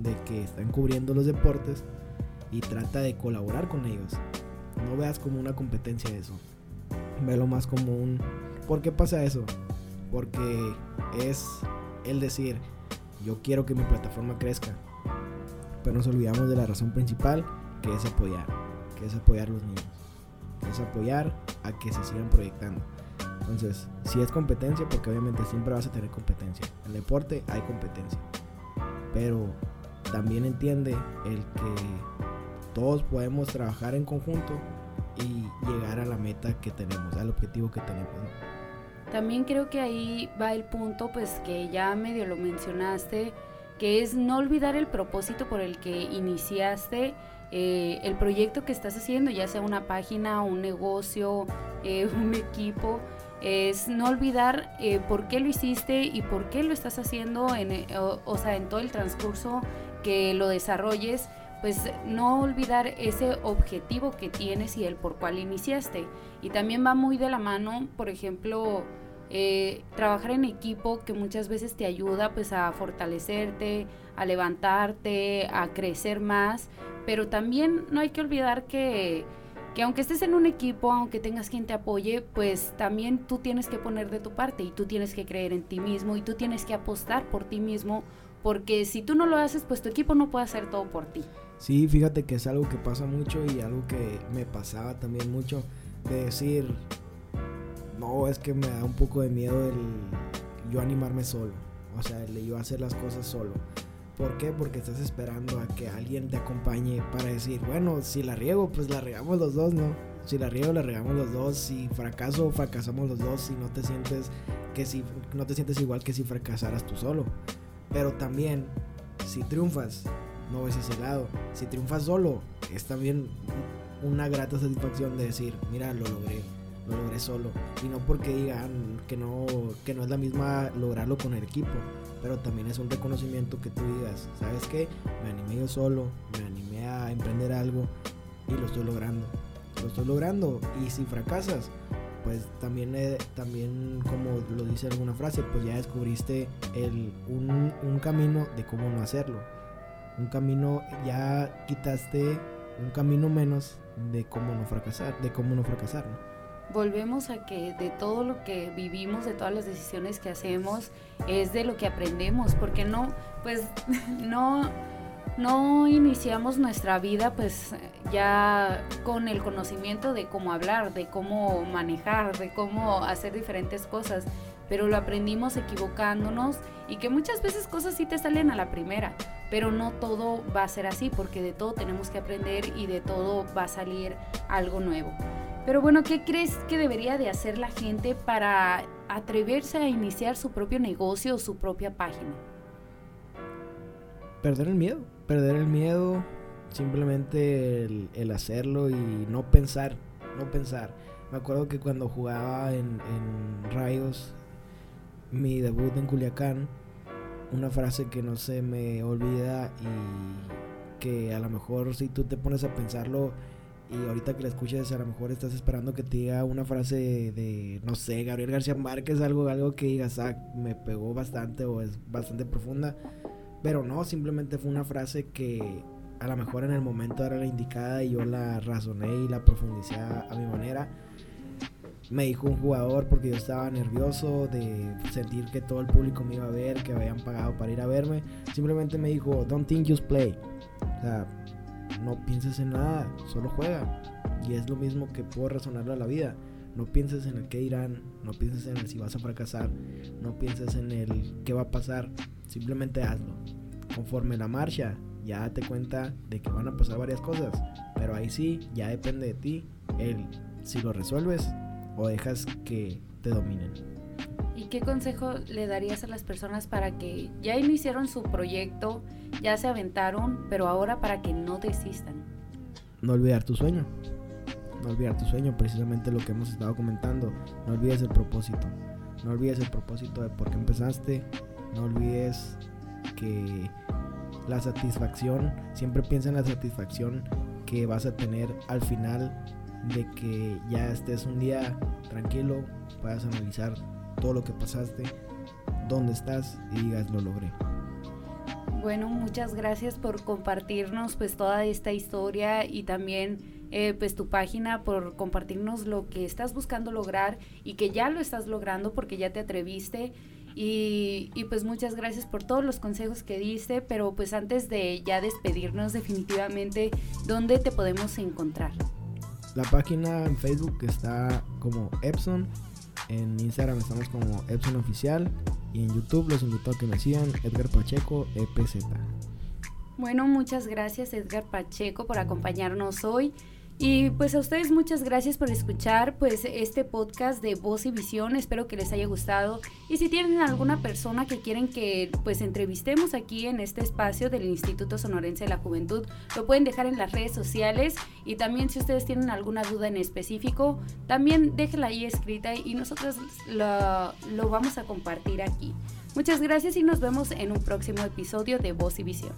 de 0.00 0.14
que 0.24 0.42
están 0.42 0.70
cubriendo 0.70 1.14
los 1.14 1.26
deportes 1.26 1.84
y 2.50 2.60
trata 2.60 3.00
de 3.00 3.16
colaborar 3.16 3.68
con 3.68 3.86
ellos. 3.86 4.12
No 4.84 4.96
veas 4.96 5.18
como 5.18 5.40
una 5.40 5.54
competencia 5.54 6.14
eso. 6.16 6.34
Velo 7.26 7.46
más 7.46 7.66
como 7.66 7.96
un... 7.96 8.20
¿Por 8.68 8.82
qué 8.82 8.92
pasa 8.92 9.24
eso? 9.24 9.44
Porque 10.12 10.74
es 11.20 11.46
el 12.04 12.20
decir, 12.20 12.56
yo 13.24 13.40
quiero 13.42 13.66
que 13.66 13.74
mi 13.74 13.82
plataforma 13.84 14.38
crezca. 14.38 14.76
Pero 15.86 15.98
nos 15.98 16.08
olvidamos 16.08 16.48
de 16.48 16.56
la 16.56 16.66
razón 16.66 16.90
principal, 16.90 17.44
que 17.80 17.94
es 17.94 18.04
apoyar. 18.04 18.44
Que 18.98 19.06
es 19.06 19.14
apoyar 19.14 19.46
a 19.46 19.52
los 19.52 19.62
niños. 19.62 19.86
Que 20.60 20.70
es 20.70 20.80
apoyar 20.80 21.32
a 21.62 21.70
que 21.78 21.92
se 21.92 22.02
sigan 22.02 22.28
proyectando. 22.28 22.80
Entonces, 23.42 23.86
si 24.02 24.20
es 24.20 24.32
competencia, 24.32 24.84
porque 24.88 25.10
obviamente 25.10 25.44
siempre 25.44 25.74
vas 25.74 25.86
a 25.86 25.92
tener 25.92 26.10
competencia. 26.10 26.66
En 26.80 26.86
el 26.88 26.92
deporte 26.94 27.44
hay 27.46 27.60
competencia. 27.60 28.18
Pero 29.14 29.46
también 30.10 30.44
entiende 30.44 30.96
el 31.24 31.38
que 31.38 32.72
todos 32.74 33.04
podemos 33.04 33.46
trabajar 33.46 33.94
en 33.94 34.04
conjunto 34.04 34.58
y 35.18 35.48
llegar 35.70 36.00
a 36.00 36.04
la 36.04 36.16
meta 36.16 36.60
que 36.60 36.72
tenemos, 36.72 37.16
al 37.16 37.30
objetivo 37.30 37.70
que 37.70 37.80
tenemos. 37.82 38.10
También 39.12 39.44
creo 39.44 39.70
que 39.70 39.80
ahí 39.80 40.28
va 40.42 40.52
el 40.52 40.64
punto, 40.64 41.12
pues 41.12 41.40
que 41.44 41.68
ya 41.68 41.94
medio 41.94 42.26
lo 42.26 42.34
mencionaste, 42.34 43.32
que 43.78 44.02
es 44.02 44.14
no 44.14 44.38
olvidar 44.38 44.76
el 44.76 44.86
propósito 44.86 45.48
por 45.48 45.60
el 45.60 45.78
que 45.78 45.90
iniciaste 45.90 47.14
eh, 47.52 48.00
el 48.02 48.16
proyecto 48.16 48.64
que 48.64 48.72
estás 48.72 48.96
haciendo, 48.96 49.30
ya 49.30 49.46
sea 49.46 49.60
una 49.60 49.86
página, 49.86 50.42
un 50.42 50.60
negocio, 50.60 51.46
eh, 51.84 52.06
un 52.06 52.34
equipo, 52.34 53.00
es 53.40 53.88
no 53.88 54.08
olvidar 54.08 54.76
eh, 54.80 54.98
por 55.08 55.28
qué 55.28 55.40
lo 55.40 55.48
hiciste 55.48 56.02
y 56.02 56.22
por 56.22 56.50
qué 56.50 56.62
lo 56.62 56.72
estás 56.72 56.98
haciendo, 56.98 57.54
en, 57.54 57.86
o 57.94 58.38
sea, 58.38 58.56
en 58.56 58.68
todo 58.68 58.80
el 58.80 58.90
transcurso 58.90 59.60
que 60.02 60.34
lo 60.34 60.48
desarrolles 60.48 61.28
pues 61.60 61.80
no 62.06 62.40
olvidar 62.40 62.86
ese 62.86 63.38
objetivo 63.42 64.10
que 64.12 64.28
tienes 64.28 64.76
y 64.76 64.84
el 64.84 64.94
por 64.94 65.16
cual 65.16 65.38
iniciaste. 65.38 66.06
Y 66.42 66.50
también 66.50 66.84
va 66.84 66.94
muy 66.94 67.16
de 67.16 67.30
la 67.30 67.38
mano, 67.38 67.88
por 67.96 68.08
ejemplo, 68.08 68.84
eh, 69.30 69.82
trabajar 69.96 70.30
en 70.30 70.44
equipo 70.44 71.00
que 71.04 71.12
muchas 71.12 71.48
veces 71.48 71.74
te 71.74 71.84
ayuda 71.84 72.32
pues 72.32 72.52
a 72.52 72.70
fortalecerte, 72.72 73.86
a 74.16 74.24
levantarte, 74.24 75.48
a 75.52 75.68
crecer 75.72 76.20
más, 76.20 76.68
pero 77.06 77.28
también 77.28 77.86
no 77.90 78.00
hay 78.00 78.10
que 78.10 78.20
olvidar 78.20 78.66
que, 78.66 79.24
que 79.74 79.82
aunque 79.82 80.00
estés 80.00 80.22
en 80.22 80.34
un 80.34 80.46
equipo, 80.46 80.92
aunque 80.92 81.18
tengas 81.18 81.50
quien 81.50 81.66
te 81.66 81.72
apoye, 81.72 82.22
pues 82.22 82.72
también 82.76 83.18
tú 83.18 83.38
tienes 83.38 83.68
que 83.68 83.78
poner 83.78 84.10
de 84.10 84.20
tu 84.20 84.30
parte 84.30 84.62
y 84.62 84.70
tú 84.70 84.86
tienes 84.86 85.14
que 85.14 85.26
creer 85.26 85.52
en 85.52 85.62
ti 85.62 85.80
mismo 85.80 86.16
y 86.16 86.22
tú 86.22 86.34
tienes 86.34 86.64
que 86.64 86.74
apostar 86.74 87.28
por 87.30 87.44
ti 87.44 87.60
mismo, 87.60 88.04
porque 88.42 88.84
si 88.84 89.02
tú 89.02 89.14
no 89.16 89.26
lo 89.26 89.36
haces, 89.36 89.64
pues 89.66 89.82
tu 89.82 89.88
equipo 89.88 90.14
no 90.14 90.30
puede 90.30 90.44
hacer 90.44 90.70
todo 90.70 90.84
por 90.84 91.06
ti. 91.06 91.22
Sí, 91.58 91.88
fíjate 91.88 92.24
que 92.24 92.36
es 92.36 92.46
algo 92.46 92.68
que 92.68 92.76
pasa 92.76 93.06
mucho 93.06 93.44
y 93.44 93.60
algo 93.60 93.86
que 93.88 94.18
me 94.32 94.46
pasaba 94.46 95.00
también 95.00 95.32
mucho 95.32 95.62
de 96.08 96.26
decir, 96.26 96.74
no, 97.98 98.28
es 98.28 98.38
que 98.38 98.54
me 98.54 98.68
da 98.68 98.84
un 98.84 98.94
poco 98.94 99.22
de 99.22 99.28
miedo 99.28 99.68
el 99.68 99.74
yo 100.70 100.80
animarme 100.80 101.24
solo, 101.24 101.52
o 101.98 102.02
sea, 102.02 102.22
el 102.24 102.46
yo 102.46 102.56
hacer 102.56 102.80
las 102.80 102.94
cosas 102.94 103.26
solo. 103.26 103.52
¿Por 104.16 104.38
qué? 104.38 104.50
Porque 104.50 104.78
estás 104.78 104.98
esperando 104.98 105.60
a 105.60 105.66
que 105.66 105.88
alguien 105.88 106.28
te 106.30 106.38
acompañe 106.38 107.02
para 107.12 107.24
decir, 107.24 107.60
bueno, 107.66 108.00
si 108.00 108.22
la 108.22 108.34
riego, 108.34 108.70
pues 108.70 108.88
la 108.88 109.02
regamos 109.02 109.38
los 109.38 109.54
dos, 109.54 109.74
¿no? 109.74 109.94
Si 110.24 110.38
la 110.38 110.48
riego, 110.48 110.72
la 110.72 110.82
regamos 110.82 111.14
los 111.14 111.32
dos. 111.32 111.56
Si 111.56 111.88
fracaso, 111.88 112.50
fracasamos 112.50 113.10
los 113.10 113.18
dos. 113.18 113.42
Si 113.42 113.54
no 113.54 113.68
te 113.68 113.82
sientes 113.82 114.30
que 114.74 114.86
si 114.86 115.04
no 115.34 115.46
te 115.46 115.54
sientes 115.54 115.80
igual 115.80 116.02
que 116.02 116.12
si 116.12 116.24
fracasaras 116.24 116.84
tú 116.86 116.96
solo. 116.96 117.24
Pero 117.92 118.12
también, 118.14 118.64
si 119.26 119.42
triunfas, 119.44 120.04
no 120.50 120.64
ves 120.64 120.76
ese 120.76 120.98
lado. 120.98 121.28
Si 121.52 121.66
triunfas 121.66 122.04
solo, 122.04 122.40
es 122.74 122.84
también 122.84 123.28
una 124.02 124.28
grata 124.28 124.58
satisfacción 124.58 125.16
de 125.16 125.26
decir, 125.26 125.54
mira, 125.70 125.92
lo 125.92 126.06
logré, 126.08 126.42
lo 126.88 126.96
logré 126.96 127.18
solo. 127.18 127.50
Y 127.84 127.88
no 127.88 127.98
porque 127.98 128.34
digan 128.34 129.00
que 129.06 129.16
no, 129.16 129.46
que 129.84 129.94
no 129.94 130.02
es 130.02 130.10
la 130.10 130.16
misma 130.16 130.70
lograrlo 130.78 131.16
con 131.16 131.34
el 131.34 131.42
equipo, 131.42 131.68
pero 132.22 132.38
también 132.38 132.68
es 132.68 132.78
un 132.78 132.90
reconocimiento 132.90 133.60
que 133.60 133.70
tú 133.70 133.82
digas, 133.98 134.28
¿sabes 134.38 134.66
qué? 134.68 134.88
Me 135.24 135.30
animé 135.30 135.60
yo 135.60 135.68
solo, 135.68 136.06
me 136.38 136.46
animé 136.46 136.88
a 136.88 137.10
emprender 137.10 137.52
algo 137.52 137.86
y 138.48 138.52
lo 138.52 138.66
estoy 138.66 138.84
logrando. 138.84 139.26
Lo 139.82 139.88
estoy 139.88 140.04
logrando. 140.06 140.60
Y 140.84 140.90
si 140.90 141.04
fracasas, 141.04 141.70
pues 142.24 142.46
también, 142.60 142.94
eh, 142.94 143.18
también 143.34 144.00
como 144.08 144.40
lo 144.56 144.64
dice 144.64 144.88
alguna 144.88 145.14
frase, 145.14 145.42
pues 145.42 145.64
ya 145.64 145.76
descubriste 145.76 146.48
el, 146.74 147.12
un, 147.28 147.72
un 147.82 147.98
camino 147.98 148.46
de 148.56 148.64
cómo 148.64 148.88
no 148.88 149.02
hacerlo 149.02 149.38
un 150.18 150.26
camino, 150.26 150.82
ya 151.04 151.64
quitaste 151.66 152.38
un 152.82 152.90
camino 152.90 153.28
menos 153.28 153.78
de 154.12 154.24
cómo 154.24 154.54
no 154.54 154.66
fracasar, 154.66 155.20
de 155.20 155.32
cómo 155.32 155.54
no 155.54 155.62
fracasar, 155.62 156.04
Volvemos 156.72 157.30
a 157.30 157.46
que 157.46 157.74
de 157.74 157.90
todo 157.90 158.24
lo 158.24 158.42
que 158.44 158.70
vivimos, 158.74 159.24
de 159.24 159.34
todas 159.34 159.54
las 159.54 159.66
decisiones 159.66 160.18
que 160.18 160.30
hacemos, 160.30 160.90
es 161.28 161.52
de 161.52 161.64
lo 161.64 161.76
que 161.76 161.86
aprendemos, 161.86 162.54
porque 162.54 162.84
no, 162.84 163.08
pues 163.42 163.62
no, 164.20 164.70
no 165.36 165.86
iniciamos 165.86 166.58
nuestra 166.58 166.98
vida 166.98 167.32
pues 167.34 167.74
ya 168.10 168.84
con 169.04 169.28
el 169.28 169.42
conocimiento 169.42 170.14
de 170.14 170.26
cómo 170.26 170.52
hablar, 170.52 170.94
de 170.94 171.06
cómo 171.06 171.64
manejar, 171.64 172.36
de 172.38 172.52
cómo 172.52 173.04
hacer 173.04 173.32
diferentes 173.32 173.86
cosas, 173.86 174.24
pero 174.68 174.86
lo 174.86 174.96
aprendimos 174.96 175.56
equivocándonos 175.56 176.56
y 176.88 176.96
que 176.96 177.10
muchas 177.10 177.42
veces 177.42 177.66
cosas 177.66 177.94
sí 177.94 178.06
te 178.06 178.18
salen 178.18 178.50
a 178.50 178.56
la 178.56 178.70
primera, 178.70 179.12
pero 179.50 179.70
no 179.70 179.92
todo 179.92 180.42
va 180.54 180.64
a 180.64 180.68
ser 180.68 180.86
así 180.86 181.10
porque 181.10 181.42
de 181.42 181.52
todo 181.52 181.72
tenemos 181.72 182.10
que 182.10 182.18
aprender 182.18 182.72
y 182.76 182.86
de 182.86 183.00
todo 183.00 183.44
va 183.56 183.64
a 183.64 183.68
salir 183.68 184.16
algo 184.48 184.80
nuevo. 184.80 185.12
Pero 185.66 185.82
bueno, 185.82 186.04
¿qué 186.04 186.22
crees 186.22 186.54
que 186.68 186.78
debería 186.78 187.18
de 187.18 187.28
hacer 187.28 187.58
la 187.58 187.68
gente 187.68 188.14
para 188.14 188.84
atreverse 189.08 189.78
a 189.78 189.88
iniciar 189.88 190.36
su 190.36 190.52
propio 190.52 190.78
negocio 190.78 191.34
o 191.34 191.38
su 191.38 191.56
propia 191.56 191.96
página? 191.96 192.32
Perder 194.42 194.68
el 194.68 194.76
miedo, 194.76 195.00
perder 195.26 195.56
el 195.56 195.66
miedo, 195.66 196.22
simplemente 196.70 197.84
el, 197.84 198.30
hacerlo 198.30 198.90
y 198.90 198.94
no 199.28 199.50
pensar, 199.50 199.96
no 200.38 200.48
pensar. 200.52 200.94
Me 201.32 201.38
acuerdo 201.38 201.66
que 201.66 201.80
cuando 201.80 202.08
jugaba 202.08 202.72
en, 202.72 203.00
en 203.00 203.70
Rayos, 203.72 204.34
mi 205.32 205.60
debut 205.60 205.96
en 205.96 206.06
Culiacán, 206.06 206.68
una 207.50 207.70
frase 207.70 208.06
que 208.06 208.22
no 208.22 208.36
se 208.36 208.62
me 208.62 209.02
olvida 209.02 209.72
y 209.80 211.00
que 211.00 211.34
a 211.34 211.40
lo 211.40 211.50
mejor 211.50 211.96
si 211.96 212.06
tú 212.06 212.22
te 212.22 212.36
pones 212.36 212.62
a 212.62 212.72
pensarlo 212.72 213.32
y 213.90 214.08
ahorita 214.08 214.36
que 214.36 214.42
la 214.42 214.48
escuches 214.48 214.90
a 214.92 214.98
lo 214.98 215.06
mejor 215.06 215.30
estás 215.30 215.54
esperando 215.54 215.94
que 215.94 216.02
te 216.02 216.16
diga 216.16 216.44
una 216.44 216.64
frase 216.64 217.32
de, 217.32 217.80
no 217.84 217.94
sé, 217.94 218.24
Gabriel 218.24 218.50
García 218.50 218.74
Márquez, 218.74 219.20
algo, 219.20 219.48
algo 219.48 219.74
que 219.74 219.86
digas, 219.86 220.18
ah, 220.18 220.36
me 220.56 220.74
pegó 220.74 221.14
bastante 221.14 221.64
o 221.64 221.80
es 221.80 221.98
bastante 222.10 222.44
profunda, 222.44 222.96
pero 223.62 223.84
no, 223.84 224.04
simplemente 224.04 224.58
fue 224.58 224.70
una 224.70 224.84
frase 224.84 225.26
que 225.28 225.82
a 226.18 226.26
lo 226.26 226.36
mejor 226.36 226.64
en 226.64 226.72
el 226.72 226.80
momento 226.80 227.24
era 227.24 227.36
la 227.36 227.46
indicada 227.46 228.02
y 228.02 228.10
yo 228.10 228.24
la 228.24 228.60
razoné 228.60 229.14
y 229.24 229.28
la 229.28 229.44
profundicé 229.44 229.96
a 229.96 230.34
mi 230.36 230.46
manera 230.46 230.88
me 232.10 232.24
dijo 232.24 232.46
un 232.48 232.56
jugador 232.56 233.06
porque 233.06 233.30
yo 233.30 233.36
estaba 233.36 233.70
nervioso 233.70 234.46
de 234.48 234.94
sentir 235.12 235.46
que 235.46 235.60
todo 235.60 235.80
el 235.80 235.86
público 235.86 236.24
me 236.24 236.36
iba 236.36 236.44
a 236.44 236.50
ver, 236.50 236.82
que 236.82 236.92
habían 236.92 237.18
pagado 237.20 237.56
para 237.58 237.72
ir 237.72 237.80
a 237.80 237.86
verme. 237.86 238.22
Simplemente 238.54 238.98
me 238.98 239.08
dijo, 239.08 239.44
don't 239.44 239.66
think, 239.66 239.88
just 239.88 240.04
play. 240.04 240.36
O 240.80 241.00
sea, 241.02 241.26
no 242.02 242.24
pienses 242.26 242.58
en 242.58 242.70
nada, 242.70 243.10
solo 243.26 243.48
juega. 243.50 244.02
Y 244.48 244.54
es 244.54 244.68
lo 244.68 244.76
mismo 244.76 245.12
que 245.12 245.24
puedo 245.24 245.48
razonarlo 245.50 245.92
a 245.92 245.96
la 245.96 246.06
vida. 246.06 246.36
No 246.76 246.84
pienses 246.84 247.26
en 247.26 247.38
el 247.38 247.48
qué 247.48 247.58
dirán, 247.58 248.02
no 248.22 248.32
pienses 248.32 248.66
en 248.66 248.76
el 248.76 248.86
si 248.86 248.98
vas 248.98 249.16
a 249.16 249.18
fracasar, 249.18 249.70
no 250.20 250.38
pienses 250.38 250.74
en 250.74 250.92
el 250.92 251.34
qué 251.44 251.54
va 251.54 251.62
a 251.62 251.70
pasar, 251.70 252.10
simplemente 252.46 253.02
hazlo. 253.02 253.34
Conforme 253.94 254.36
la 254.36 254.46
marcha, 254.46 254.98
ya 255.24 255.40
date 255.40 255.62
cuenta 255.66 256.12
de 256.28 256.42
que 256.42 256.50
van 256.50 256.68
a 256.68 256.76
pasar 256.76 256.98
varias 256.98 257.20
cosas, 257.22 257.58
pero 257.94 258.14
ahí 258.14 258.28
sí, 258.28 258.68
ya 258.74 258.88
depende 258.88 259.28
de 259.28 259.34
ti 259.34 259.64
el 259.98 260.26
si 260.64 260.82
lo 260.82 260.92
resuelves 260.92 261.48
o 261.96 262.08
dejas 262.08 262.44
que 262.64 263.00
te 263.22 263.30
dominen. 263.30 263.95
¿Y 264.56 264.64
qué 264.68 264.80
consejo 264.80 265.34
le 265.48 265.66
darías 265.66 266.02
a 266.02 266.06
las 266.06 266.22
personas 266.22 266.66
para 266.66 266.96
que 266.96 267.30
ya 267.42 267.56
iniciaron 267.56 268.08
su 268.08 268.22
proyecto, 268.22 269.02
ya 269.42 269.56
se 269.58 269.68
aventaron, 269.68 270.46
pero 270.48 270.66
ahora 270.66 271.00
para 271.00 271.20
que 271.20 271.34
no 271.34 271.58
desistan? 271.58 272.24
No 273.02 273.12
olvidar 273.12 273.44
tu 273.44 273.54
sueño. 273.54 273.84
No 274.82 274.90
olvidar 274.90 275.16
tu 275.18 275.26
sueño, 275.26 275.54
precisamente 275.56 276.10
lo 276.10 276.18
que 276.18 276.32
hemos 276.32 276.48
estado 276.48 276.74
comentando. 276.74 277.32
No 277.66 277.74
olvides 277.74 278.00
el 278.00 278.08
propósito. 278.08 278.66
No 279.24 279.32
olvides 279.32 279.58
el 279.58 279.68
propósito 279.68 280.22
de 280.22 280.30
por 280.30 280.48
qué 280.50 280.56
empezaste. 280.56 281.22
No 281.74 281.84
olvides 281.84 282.56
que 283.14 283.70
la 284.48 284.60
satisfacción, 284.60 285.52
siempre 285.74 286.02
piensa 286.02 286.30
en 286.30 286.36
la 286.36 286.44
satisfacción 286.44 287.24
que 287.66 287.84
vas 287.84 288.06
a 288.06 288.16
tener 288.16 288.48
al 288.68 288.80
final 288.80 289.44
de 289.94 290.08
que 290.12 290.58
ya 290.70 290.88
estés 290.88 291.26
un 291.26 291.38
día 291.38 291.76
tranquilo, 292.08 292.64
puedas 293.02 293.24
analizar 293.24 293.74
todo 294.26 294.34
lo 294.34 294.42
que 294.42 294.52
pasaste, 294.52 295.04
dónde 295.88 296.12
estás 296.12 296.58
y 296.72 296.80
digas 296.80 297.08
lo 297.10 297.20
logré. 297.20 297.52
Bueno, 298.82 299.08
muchas 299.08 299.54
gracias 299.54 299.98
por 299.98 300.24
compartirnos 300.24 301.14
pues 301.14 301.36
toda 301.36 301.64
esta 301.64 301.92
historia 301.92 302.64
y 302.64 302.82
también 302.82 303.68
eh, 303.70 303.94
pues 303.94 304.16
tu 304.16 304.26
página 304.26 304.82
por 304.82 305.14
compartirnos 305.14 305.86
lo 305.86 306.08
que 306.08 306.24
estás 306.24 306.54
buscando 306.54 306.90
lograr 306.90 307.38
y 307.62 307.74
que 307.74 307.90
ya 307.90 308.10
lo 308.10 308.18
estás 308.18 308.48
logrando 308.48 308.94
porque 308.94 309.16
ya 309.16 309.32
te 309.32 309.38
atreviste 309.38 310.12
y, 310.56 311.30
y, 311.34 311.44
pues 311.44 311.62
muchas 311.62 311.94
gracias 311.94 312.26
por 312.26 312.42
todos 312.42 312.64
los 312.64 312.80
consejos 312.80 313.22
que 313.22 313.38
diste, 313.38 313.80
pero 313.82 314.14
pues 314.16 314.32
antes 314.32 314.68
de 314.68 315.02
ya 315.04 315.20
despedirnos 315.20 315.92
definitivamente, 315.92 316.90
¿dónde 317.26 317.58
te 317.58 317.70
podemos 317.70 318.18
encontrar? 318.18 318.72
La 319.54 319.64
página 319.64 320.24
en 320.24 320.36
Facebook 320.36 320.78
está 320.82 321.44
como 321.60 321.90
Epson, 322.02 322.48
en 323.08 323.38
Instagram 323.40 323.78
estamos 323.78 324.08
como 324.08 324.42
Epson 324.48 324.76
Oficial 324.76 325.30
y 325.72 325.82
en 325.84 325.94
YouTube 325.94 326.28
los 326.28 326.42
invito 326.42 326.70
a 326.70 326.78
que 326.78 326.86
me 326.86 326.98
sigan 326.98 327.30
Edgar 327.42 327.68
Pacheco 327.68 328.26
EPZ. 328.34 328.84
Bueno, 329.98 330.26
muchas 330.26 330.66
gracias 330.66 331.14
Edgar 331.14 331.44
Pacheco 331.44 332.06
por 332.06 332.18
acompañarnos 332.18 333.04
hoy. 333.04 333.32
Y 333.78 334.08
pues 334.08 334.34
a 334.34 334.38
ustedes 334.38 334.70
muchas 334.70 335.02
gracias 335.02 335.36
por 335.36 335.50
escuchar 335.50 336.16
pues 336.16 336.46
este 336.46 336.82
podcast 336.82 337.42
de 337.42 337.56
Voz 337.56 337.84
y 337.84 337.90
Visión, 337.90 338.34
espero 338.34 338.68
que 338.68 338.76
les 338.76 338.90
haya 338.92 339.06
gustado 339.06 339.60
y 339.90 339.98
si 339.98 340.08
tienen 340.08 340.40
alguna 340.40 340.80
persona 340.80 341.26
que 341.26 341.40
quieren 341.40 341.68
que 341.68 342.10
pues 342.24 342.40
entrevistemos 342.40 343.12
aquí 343.12 343.46
en 343.46 343.60
este 343.60 343.82
espacio 343.82 344.30
del 344.30 344.46
Instituto 344.46 344.96
Sonorense 344.96 345.44
de 345.44 345.50
la 345.50 345.58
Juventud, 345.58 346.06
lo 346.36 346.46
pueden 346.46 346.64
dejar 346.64 346.86
en 346.86 346.96
las 346.96 347.12
redes 347.12 347.32
sociales 347.32 347.96
y 348.24 348.36
también 348.36 348.70
si 348.70 348.78
ustedes 348.78 349.04
tienen 349.04 349.28
alguna 349.28 349.62
duda 349.62 349.88
en 349.88 349.98
específico, 349.98 350.80
también 351.06 351.54
déjenla 351.54 351.88
ahí 351.88 352.06
escrita 352.06 352.54
y 352.54 352.74
nosotros 352.74 353.16
lo 353.46 354.48
vamos 354.48 354.78
a 354.78 354.84
compartir 354.84 355.42
aquí. 355.42 355.74
Muchas 356.14 356.40
gracias 356.40 356.78
y 356.78 356.82
nos 356.82 357.00
vemos 357.00 357.30
en 357.30 357.52
un 357.52 357.62
próximo 357.62 358.02
episodio 358.02 358.58
de 358.58 358.72
Voz 358.72 358.98
y 359.00 359.02
Visión. 359.02 359.34